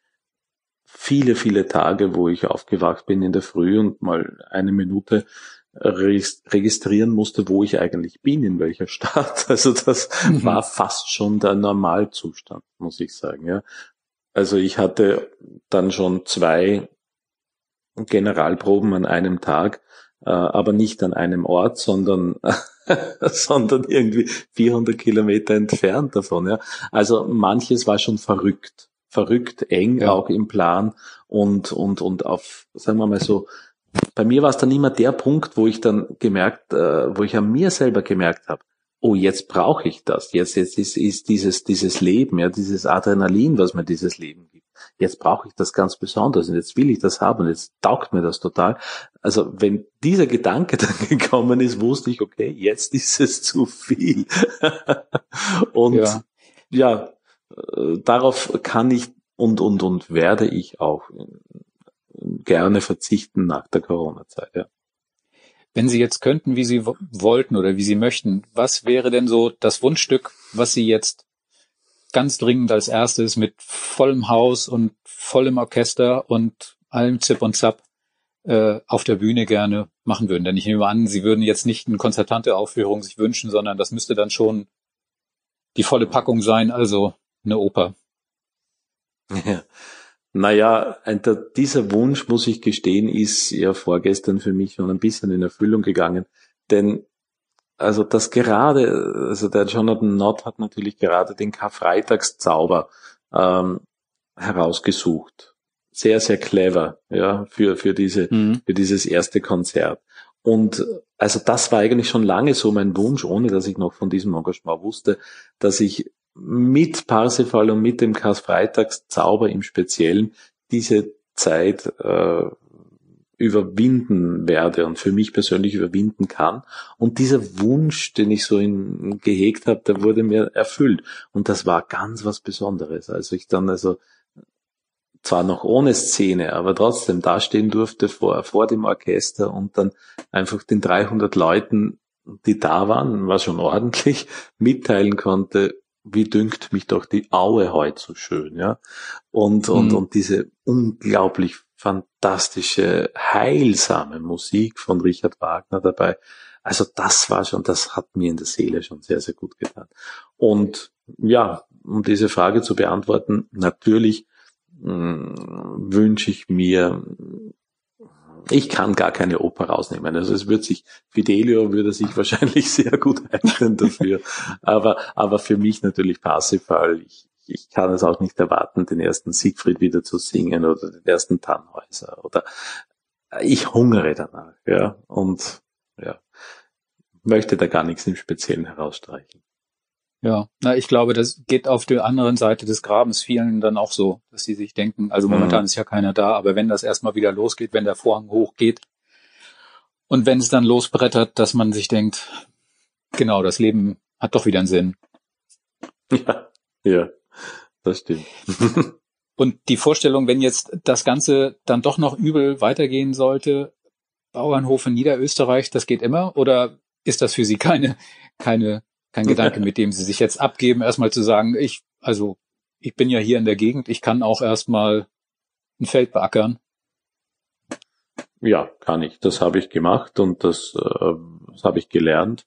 viele, 0.85 1.35
viele 1.35 1.67
Tage, 1.67 2.15
wo 2.15 2.29
ich 2.29 2.47
aufgewacht 2.47 3.07
bin 3.07 3.23
in 3.23 3.33
der 3.33 3.43
Früh 3.43 3.79
und 3.79 4.03
mal 4.03 4.45
eine 4.51 4.73
Minute 4.73 5.25
registrieren 5.75 7.11
musste, 7.11 7.49
wo 7.49 7.63
ich 7.63 7.79
eigentlich 7.79 8.21
bin, 8.23 8.43
in 8.43 8.59
welcher 8.59 8.87
Stadt. 8.89 9.49
Also 9.49 9.73
das 9.73 10.09
mhm. 10.29 10.45
war 10.45 10.63
fast 10.63 11.13
schon 11.13 11.39
der 11.39 11.55
Normalzustand, 11.55 12.65
muss 12.79 12.99
ich 13.01 13.17
sagen. 13.17 13.47
Ja. 13.47 13.63
Also 14.33 14.57
ich 14.57 14.79
hatte 14.79 15.31
dann 15.69 15.91
schon 15.91 16.27
zwei 16.27 16.89
Generalproben 17.97 18.95
an 18.95 19.07
einem 19.07 19.41
Tag, 19.41 19.81
äh, 20.25 20.31
aber 20.31 20.73
nicht 20.73 21.03
an 21.03 21.15
einem 21.15 21.45
Ort, 21.45 21.79
sondern 21.79 22.37
sondern 23.21 23.85
irgendwie 23.89 24.29
400 24.53 24.99
Kilometer 24.99 25.55
entfernt 25.55 26.17
davon. 26.17 26.49
Ja. 26.49 26.59
Also 26.91 27.25
manches 27.25 27.87
war 27.87 27.99
schon 27.99 28.19
verrückt, 28.19 28.89
verrückt 29.09 29.67
eng 29.71 30.01
ja. 30.01 30.11
auch 30.11 30.29
im 30.29 30.49
Plan 30.49 30.95
und 31.27 31.73
und 31.73 32.01
und 32.01 32.27
auf, 32.27 32.67
sagen 32.75 32.99
wir 32.99 33.07
mal 33.07 33.21
so. 33.21 33.47
Bei 34.15 34.25
mir 34.25 34.43
war 34.43 34.51
es 34.51 34.57
dann 34.57 34.71
immer 34.71 34.91
der 34.91 35.11
Punkt, 35.11 35.57
wo 35.57 35.67
ich 35.67 35.81
dann 35.81 36.07
gemerkt, 36.21 36.73
äh, 36.73 37.17
wo 37.17 37.25
ich 37.25 37.37
an 37.37 37.51
mir 37.51 37.71
selber 37.71 38.03
gemerkt 38.03 38.49
habe, 38.49 38.63
oh, 39.01 39.15
jetzt 39.15 39.49
brauche 39.49 39.89
ich 39.89 40.05
das. 40.05 40.33
Jetzt, 40.33 40.55
jetzt 40.55 40.79
ist, 40.79 40.97
ist 40.97 41.29
dieses, 41.29 41.65
dieses 41.65 42.01
Leben, 42.01 42.39
ja, 42.39 42.49
dieses 42.49 42.87
Adrenalin, 42.87 43.59
was 43.59 43.75
mir 43.75 43.85
dieses 43.85 44.19
Leben 44.19 44.49
gibt. 44.53 44.60
Jetzt 44.99 45.19
brauche 45.19 45.49
ich 45.49 45.55
das 45.55 45.73
ganz 45.73 45.97
besonders 45.97 46.49
und 46.49 46.55
jetzt 46.55 46.77
will 46.77 46.91
ich 46.91 46.99
das 46.99 47.21
haben 47.21 47.43
und 47.43 47.49
jetzt 47.49 47.73
taugt 47.81 48.13
mir 48.13 48.23
das 48.23 48.41
total. 48.41 48.79
Also 49.23 49.53
wenn 49.61 49.87
dieser 50.03 50.27
Gedanke 50.27 50.77
dann 50.79 51.09
gekommen 51.09 51.61
ist, 51.61 51.81
wusste 51.81 52.11
ich, 52.11 52.21
okay, 52.21 52.49
jetzt 52.49 52.95
ist 52.95 53.21
es 53.21 53.43
zu 53.43 53.67
viel. 53.67 54.27
und 55.73 55.95
ja. 55.95 56.23
ja, 56.71 57.13
äh, 57.55 57.99
darauf 58.05 58.59
kann 58.63 58.91
ich 58.91 59.09
und, 59.37 59.61
und, 59.61 59.83
und 59.83 60.11
werde 60.11 60.47
ich 60.47 60.81
auch 60.81 61.05
gerne 62.45 62.81
verzichten 62.81 63.47
nach 63.47 63.67
der 63.69 63.81
Corona-Zeit, 63.81 64.51
ja. 64.55 64.67
Wenn 65.73 65.89
Sie 65.89 66.01
jetzt 66.01 66.21
könnten, 66.21 66.57
wie 66.57 66.65
Sie 66.65 66.85
wollten 66.85 67.57
oder 67.57 67.77
wie 67.77 67.85
Sie 67.85 67.95
möchten, 67.95 68.43
was 68.53 68.85
wäre 68.85 69.11
denn 69.11 69.29
so 69.29 69.51
das 69.51 69.83
Wunschstück, 69.83 70.33
was 70.53 70.73
Sie 70.73 70.85
jetzt 70.85 71.27
ganz 72.13 72.39
dringend 72.39 72.73
als 72.73 72.89
erstes 72.89 73.37
mit 73.37 73.55
vollem 73.59 74.29
Haus 74.29 74.69
und 74.69 74.93
vollem 75.05 75.59
Orchester 75.59 76.29
und 76.29 76.79
allem 76.89 77.21
Zip 77.21 77.43
und 77.43 77.57
Zap 77.57 77.83
äh, 78.45 78.81
auf 78.87 79.05
der 79.05 79.17
Bühne 79.17 79.47
gerne 79.47 79.89
machen 80.05 80.29
würden? 80.29 80.45
Denn 80.45 80.57
ich 80.57 80.67
nehme 80.67 80.87
an, 80.87 81.07
Sie 81.07 81.23
würden 81.23 81.43
jetzt 81.43 81.67
nicht 81.67 81.87
eine 81.87 81.97
konzertante 81.97 82.57
Aufführung 82.57 83.03
sich 83.03 83.19
wünschen, 83.19 83.51
sondern 83.51 83.79
das 83.79 83.93
müsste 83.93 84.15
dann 84.15 84.31
schon 84.31 84.67
die 85.77 85.83
volle 85.83 86.07
Packung 86.07 86.43
sein, 86.43 86.71
also 86.71 87.15
eine 87.45 87.59
Oper. 87.59 87.95
Ja. 89.45 89.63
Naja, 90.33 90.99
dieser 91.57 91.91
Wunsch, 91.91 92.29
muss 92.29 92.47
ich 92.47 92.63
gestehen, 92.63 93.09
ist 93.09 93.51
ja 93.51 93.75
vorgestern 93.75 94.39
für 94.39 94.53
mich 94.53 94.75
schon 94.75 94.89
ein 94.89 95.01
bisschen 95.01 95.33
in 95.33 95.43
Erfüllung 95.43 95.83
gegangen. 95.83 96.27
Denn 96.71 97.05
also 97.81 98.05
das 98.05 98.31
gerade, 98.31 99.27
also 99.29 99.49
der 99.49 99.65
Jonathan 99.65 100.17
Nott 100.17 100.45
hat 100.45 100.59
natürlich 100.59 100.99
gerade 100.99 101.35
den 101.35 101.51
Karfreitagszauber 101.51 102.89
ähm, 103.33 103.81
herausgesucht. 104.37 105.55
Sehr, 105.93 106.21
sehr 106.21 106.39
clever, 106.39 106.99
ja, 107.09 107.47
für, 107.51 107.77
für 107.77 107.95
diese, 107.95 108.29
mhm. 108.31 108.63
für 108.65 108.75
dieses 108.75 109.07
erste 109.07 109.41
Konzert. 109.41 110.01
Und 110.43 110.85
also 111.19 111.41
das 111.45 111.73
war 111.73 111.81
eigentlich 111.81 112.09
schon 112.09 112.23
lange 112.23 112.55
so 112.55 112.73
mein 112.73 112.97
Wunsch, 112.97 113.25
ohne 113.25 113.49
dass 113.49 113.67
ich 113.67 113.77
noch 113.77 113.93
von 113.93 114.09
diesem 114.09 114.35
Engagement 114.35 114.83
wusste, 114.83 115.19
dass 115.59 115.81
ich 115.81 116.11
mit 116.35 117.07
Parsifal 117.07 117.71
und 117.71 117.81
mit 117.81 118.01
dem 118.01 118.15
Karfreitagszauber 118.15 119.51
im 119.51 119.63
Speziellen 119.63 120.35
diese 120.71 121.13
Zeit 121.35 121.93
äh, 121.99 122.45
überwinden 123.41 124.47
werde 124.47 124.85
und 124.85 124.99
für 124.99 125.13
mich 125.13 125.33
persönlich 125.33 125.73
überwinden 125.73 126.29
kann. 126.29 126.63
Und 126.99 127.19
dieser 127.19 127.59
Wunsch, 127.59 128.13
den 128.13 128.31
ich 128.31 128.45
so 128.45 128.59
in, 128.59 129.19
gehegt 129.19 129.67
habe, 129.67 129.81
der 129.87 130.03
wurde 130.03 130.23
mir 130.23 130.51
erfüllt. 130.55 131.03
Und 131.33 131.49
das 131.49 131.65
war 131.65 131.81
ganz 131.81 132.27
was 132.27 132.41
Besonderes. 132.41 133.09
Also 133.09 133.35
ich 133.35 133.49
dann 133.49 133.71
also 133.71 133.97
zwar 135.23 135.43
noch 135.43 135.65
ohne 135.65 135.95
Szene, 135.95 136.53
aber 136.53 136.75
trotzdem 136.75 137.23
dastehen 137.23 137.71
durfte 137.71 138.11
vor, 138.11 138.45
vor 138.45 138.67
dem 138.67 138.85
Orchester 138.85 139.55
und 139.55 139.79
dann 139.79 139.93
einfach 140.31 140.63
den 140.63 140.83
300 140.83 141.35
Leuten, 141.35 141.99
die 142.45 142.61
da 142.61 142.89
waren, 142.89 143.27
war 143.27 143.39
schon 143.39 143.59
ordentlich, 143.61 144.27
mitteilen 144.59 145.17
konnte, 145.17 145.81
wie 146.05 146.25
dünkt 146.25 146.75
mich 146.75 146.87
doch 146.87 147.07
die 147.07 147.33
Aue 147.33 147.73
heute 147.73 148.03
so 148.03 148.15
schön, 148.15 148.59
ja. 148.59 148.79
Und, 149.31 149.71
und, 149.71 149.93
mhm. 149.93 149.97
und 149.97 150.15
diese 150.15 150.51
unglaublich 150.65 151.57
fantastische, 151.81 153.11
heilsame 153.17 154.21
Musik 154.21 154.79
von 154.79 155.01
Richard 155.01 155.41
Wagner 155.41 155.81
dabei. 155.81 156.19
Also 156.63 156.85
das 156.95 157.31
war 157.31 157.43
schon, 157.47 157.63
das 157.63 157.97
hat 157.97 158.15
mir 158.15 158.31
in 158.31 158.37
der 158.37 158.45
Seele 158.45 158.83
schon 158.83 159.01
sehr, 159.01 159.19
sehr 159.21 159.33
gut 159.33 159.57
getan. 159.59 159.89
Und 160.37 160.93
ja, 161.17 161.63
um 161.83 162.03
diese 162.03 162.29
Frage 162.29 162.61
zu 162.61 162.77
beantworten, 162.77 163.49
natürlich 163.51 164.27
mm, 164.79 165.35
wünsche 165.91 166.31
ich 166.31 166.51
mir 166.51 167.03
ich 168.51 168.69
kann 168.69 168.95
gar 168.95 169.13
keine 169.13 169.39
Oper 169.39 169.67
rausnehmen. 169.67 170.17
Also 170.17 170.35
es 170.35 170.49
wird 170.49 170.65
sich, 170.65 170.85
Fidelio 171.09 171.73
würde 171.73 171.93
sich 171.93 172.15
wahrscheinlich 172.17 172.71
sehr 172.71 172.99
gut 172.99 173.23
eignen 173.33 173.77
dafür. 173.77 174.21
aber, 174.63 174.99
aber 175.15 175.39
für 175.39 175.57
mich 175.57 175.83
natürlich 175.83 176.21
Parsifal. 176.21 177.01
Ich, 177.07 177.30
ich 177.51 177.71
kann 177.71 177.93
es 177.93 178.03
auch 178.03 178.21
nicht 178.21 178.39
erwarten, 178.39 178.87
den 178.87 179.01
ersten 179.01 179.33
Siegfried 179.33 179.81
wieder 179.81 180.03
zu 180.03 180.19
singen 180.19 180.65
oder 180.65 180.91
den 180.91 181.05
ersten 181.05 181.41
Tannhäuser 181.41 182.25
oder 182.25 182.45
ich 183.41 183.73
hungere 183.73 184.15
danach, 184.15 184.55
ja. 184.67 184.97
Und, 185.07 185.63
ja, 185.97 186.19
möchte 187.23 187.57
da 187.57 187.67
gar 187.67 187.85
nichts 187.85 188.07
im 188.07 188.17
Speziellen 188.17 188.67
herausstreichen. 188.67 189.43
Ja, 190.23 190.49
na, 190.61 190.77
ich 190.77 190.87
glaube, 190.87 191.15
das 191.15 191.43
geht 191.47 191.67
auf 191.67 191.87
der 191.87 192.05
anderen 192.05 192.37
Seite 192.37 192.67
des 192.67 192.83
Grabens 192.83 193.23
vielen 193.23 193.61
dann 193.61 193.79
auch 193.79 193.93
so, 193.93 194.21
dass 194.31 194.45
sie 194.45 194.55
sich 194.55 194.75
denken, 194.75 195.11
also 195.13 195.29
momentan 195.29 195.61
mhm. 195.61 195.65
ist 195.65 195.77
ja 195.77 195.85
keiner 195.85 196.13
da, 196.13 196.35
aber 196.35 196.55
wenn 196.55 196.69
das 196.69 196.83
erstmal 196.83 197.15
wieder 197.15 197.33
losgeht, 197.33 197.73
wenn 197.73 197.85
der 197.85 197.95
Vorhang 197.95 198.29
hochgeht 198.29 198.81
und 200.09 200.27
wenn 200.27 200.39
es 200.39 200.51
dann 200.51 200.65
losbrettert, 200.65 201.39
dass 201.39 201.55
man 201.55 201.73
sich 201.73 201.89
denkt, 201.89 202.47
genau, 203.13 203.43
das 203.43 203.59
Leben 203.59 203.97
hat 204.19 204.35
doch 204.35 204.45
wieder 204.45 204.59
einen 204.59 204.69
Sinn. 204.69 204.97
Ja, 206.13 206.49
ja, 206.85 207.09
das 207.83 208.01
stimmt. 208.01 208.27
und 209.37 209.59
die 209.69 209.77
Vorstellung, 209.77 210.27
wenn 210.27 210.41
jetzt 210.41 210.77
das 210.85 211.05
Ganze 211.05 211.59
dann 211.65 211.83
doch 211.83 211.99
noch 211.99 212.19
übel 212.19 212.61
weitergehen 212.61 213.15
sollte, 213.15 213.75
Bauernhof 214.33 214.87
in 214.87 214.95
Niederösterreich, 214.95 215.71
das 215.71 215.87
geht 215.87 216.03
immer, 216.03 216.37
oder 216.37 216.79
ist 217.05 217.23
das 217.23 217.35
für 217.35 217.45
Sie 217.45 217.57
keine, 217.57 217.97
keine 218.39 218.83
kein 219.13 219.27
Gedanke, 219.27 219.61
mit 219.61 219.79
dem 219.79 219.93
sie 219.93 220.05
sich 220.05 220.19
jetzt 220.19 220.41
abgeben, 220.41 220.83
erstmal 220.83 221.11
zu 221.11 221.23
sagen, 221.23 221.57
ich, 221.59 221.83
also, 222.01 222.39
ich 222.81 222.95
bin 222.95 223.11
ja 223.11 223.19
hier 223.19 223.39
in 223.39 223.45
der 223.45 223.57
Gegend, 223.57 223.89
ich 223.89 224.01
kann 224.01 224.23
auch 224.23 224.41
erstmal 224.41 225.07
ein 225.81 225.87
Feld 225.87 226.13
beackern. 226.13 226.59
Ja, 228.41 228.71
kann 228.81 229.03
ich. 229.03 229.21
Das 229.21 229.43
habe 229.43 229.59
ich 229.59 229.69
gemacht 229.69 230.19
und 230.19 230.45
das, 230.45 230.75
äh, 230.75 231.15
das 231.53 231.65
habe 231.65 231.79
ich 231.79 231.91
gelernt. 231.91 232.47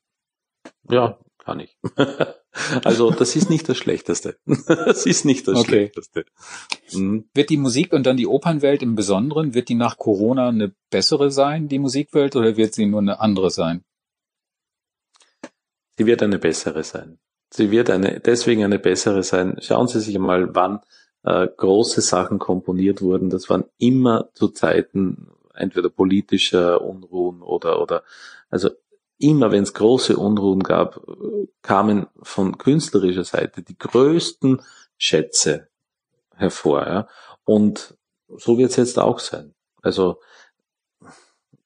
Ja, 0.90 1.20
kann 1.44 1.60
ich. 1.60 1.78
also 2.84 3.12
das 3.12 3.36
ist 3.36 3.50
nicht 3.50 3.68
das 3.70 3.78
Schlechteste. 3.78 4.38
das 4.46 5.06
ist 5.06 5.26
nicht 5.26 5.48
das 5.48 5.60
okay. 5.60 5.70
Schlechteste. 5.70 6.26
Mhm. 6.94 7.30
Wird 7.34 7.50
die 7.50 7.58
Musik 7.58 7.94
und 7.94 8.06
dann 8.06 8.18
die 8.18 8.28
Opernwelt 8.28 8.82
im 8.82 8.96
Besonderen, 8.96 9.54
wird 9.54 9.70
die 9.70 9.76
nach 9.76 9.98
Corona 9.98 10.50
eine 10.50 10.74
bessere 10.90 11.32
sein, 11.32 11.68
die 11.68 11.80
Musikwelt, 11.80 12.36
oder 12.36 12.58
wird 12.58 12.74
sie 12.74 12.86
nur 12.86 13.02
eine 13.02 13.20
andere 13.20 13.52
sein? 13.52 13.84
Sie 15.98 16.06
wird 16.06 16.24
eine 16.24 16.40
bessere 16.40 16.84
sein. 16.84 17.20
Sie 17.52 17.70
wird 17.70 17.90
eine, 17.90 18.20
deswegen 18.20 18.64
eine 18.64 18.80
bessere 18.80 19.22
sein. 19.22 19.58
Schauen 19.62 19.88
Sie 19.88 20.00
sich 20.00 20.18
mal, 20.18 20.56
wann 20.56 20.80
äh, 21.24 21.48
große 21.48 22.02
Sachen 22.02 22.40
komponiert 22.40 23.02
wurden. 23.02 23.30
Das 23.30 23.50
waren 23.50 23.66
immer 23.78 24.30
zu 24.34 24.50
Zeiten 24.50 25.28
entweder 25.54 25.90
politischer 25.90 26.82
Unruhen 26.82 27.42
oder, 27.42 27.82
oder, 27.82 28.04
also 28.50 28.72
immer 29.18 29.52
wenn 29.52 29.64
es 29.64 29.74
große 29.74 30.18
Unruhen 30.18 30.64
gab, 30.64 31.02
kamen 31.62 32.08
von 32.22 32.58
künstlerischer 32.58 33.24
Seite 33.24 33.64
die 33.64 33.78
größten 33.78 34.62
Schätze 34.98 35.68
hervor. 36.36 36.88
Ja? 36.88 37.08
Und 37.44 37.96
so 38.28 38.58
wird 38.58 38.72
es 38.72 38.78
jetzt 38.78 39.00
auch 39.00 39.20
sein. 39.20 39.54
Also 39.82 40.20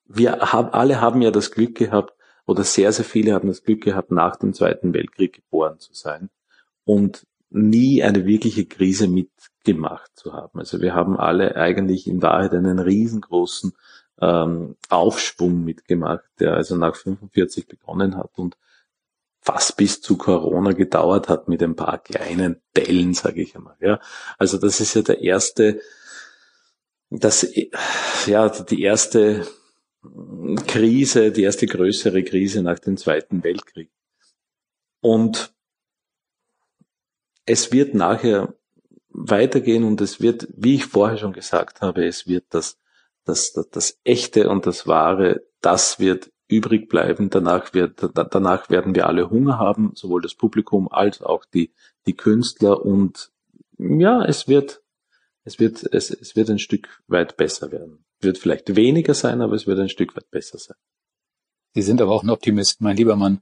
wir 0.06 0.40
haben, 0.40 0.70
alle 0.70 1.02
haben 1.02 1.22
ja 1.22 1.32
das 1.32 1.52
Glück 1.52 1.76
gehabt, 1.76 2.14
oder 2.46 2.64
sehr, 2.64 2.92
sehr 2.94 3.06
viele 3.06 3.34
haben 3.34 3.50
das 3.50 3.64
Glück 3.64 3.84
gehabt, 3.84 4.12
nach 4.12 4.38
dem 4.38 4.54
Zweiten 4.54 4.94
Weltkrieg 4.94 5.34
geboren 5.34 5.80
zu 5.80 5.94
sein 5.94 6.30
und 6.86 7.28
nie 7.50 8.04
eine 8.04 8.26
wirkliche 8.26 8.66
Krise 8.66 9.08
mitgemacht 9.08 10.12
zu 10.16 10.34
haben. 10.34 10.60
Also 10.60 10.82
wir 10.82 10.94
haben 10.94 11.18
alle 11.18 11.56
eigentlich 11.56 12.08
in 12.08 12.22
Wahrheit 12.22 12.54
einen 12.54 12.80
riesengroßen 12.80 13.74
ähm, 14.22 14.76
Aufschwung 14.90 15.64
mitgemacht, 15.64 16.26
der 16.40 16.54
also 16.54 16.76
nach 16.76 16.96
45 16.96 17.68
begonnen 17.68 18.18
hat 18.18 18.32
und 18.36 18.58
fast 19.42 19.78
bis 19.78 20.02
zu 20.02 20.18
Corona 20.18 20.74
gedauert 20.74 21.30
hat 21.30 21.48
mit 21.48 21.64
ein 21.64 21.76
paar 21.76 22.00
kleinen 22.00 22.62
Dellen, 22.76 23.14
sage 23.14 23.42
ich 23.42 23.56
einmal. 23.56 23.78
Ja, 23.80 24.00
also 24.38 24.58
das 24.58 24.82
ist 24.82 24.94
ja 24.96 25.02
der 25.04 25.22
erste, 25.22 25.80
das 27.10 27.48
ja 28.26 28.50
die 28.50 28.82
erste 28.82 29.48
Krise, 30.68 31.32
die 31.32 31.44
erste 31.44 31.66
größere 31.66 32.24
Krise 32.24 32.62
nach 32.62 32.80
dem 32.80 32.98
Zweiten 32.98 33.44
Weltkrieg. 33.44 33.90
Und 35.00 35.54
es 37.46 37.72
wird 37.72 37.94
nachher 37.94 38.54
weitergehen 39.10 39.84
und 39.84 40.02
es 40.02 40.22
wird, 40.22 40.48
wie 40.56 40.76
ich 40.76 40.86
vorher 40.86 41.18
schon 41.18 41.34
gesagt 41.34 41.82
habe, 41.82 42.06
es 42.06 42.28
wird 42.28 42.46
das, 42.50 42.78
das, 43.28 43.54
das, 43.54 43.70
das 43.70 44.00
Echte 44.04 44.50
und 44.50 44.66
das 44.66 44.88
Wahre, 44.88 45.44
das 45.62 46.00
wird 46.00 46.32
übrig 46.48 46.90
bleiben. 46.90 47.30
Danach, 47.30 47.74
wird, 47.74 48.10
danach 48.14 48.70
werden 48.70 48.96
wir 48.96 49.08
alle 49.08 49.30
Hunger 49.30 49.60
haben, 49.60 49.92
sowohl 49.96 50.22
das 50.22 50.36
Publikum 50.36 50.88
als 50.90 51.22
auch 51.22 51.46
die, 51.46 51.74
die 52.06 52.16
Künstler. 52.16 52.86
Und 52.86 53.32
ja, 53.78 54.24
es 54.24 54.48
wird, 54.48 54.82
es 55.44 55.60
wird, 55.60 55.84
es, 55.92 56.10
es 56.10 56.36
wird 56.36 56.50
ein 56.50 56.60
Stück 56.60 57.02
weit 57.08 57.38
besser 57.38 57.72
werden. 57.72 58.06
Wird 58.20 58.38
vielleicht 58.38 58.76
weniger 58.76 59.14
sein, 59.14 59.42
aber 59.42 59.54
es 59.54 59.68
wird 59.68 59.80
ein 59.80 59.90
Stück 59.90 60.16
weit 60.16 60.30
besser 60.32 60.58
sein. 60.58 60.78
Sie 61.74 61.82
sind 61.84 62.02
aber 62.02 62.12
auch 62.12 62.24
ein 62.24 62.30
Optimist, 62.30 62.82
mein 62.82 62.98
lieber 62.98 63.16
Mann. 63.16 63.42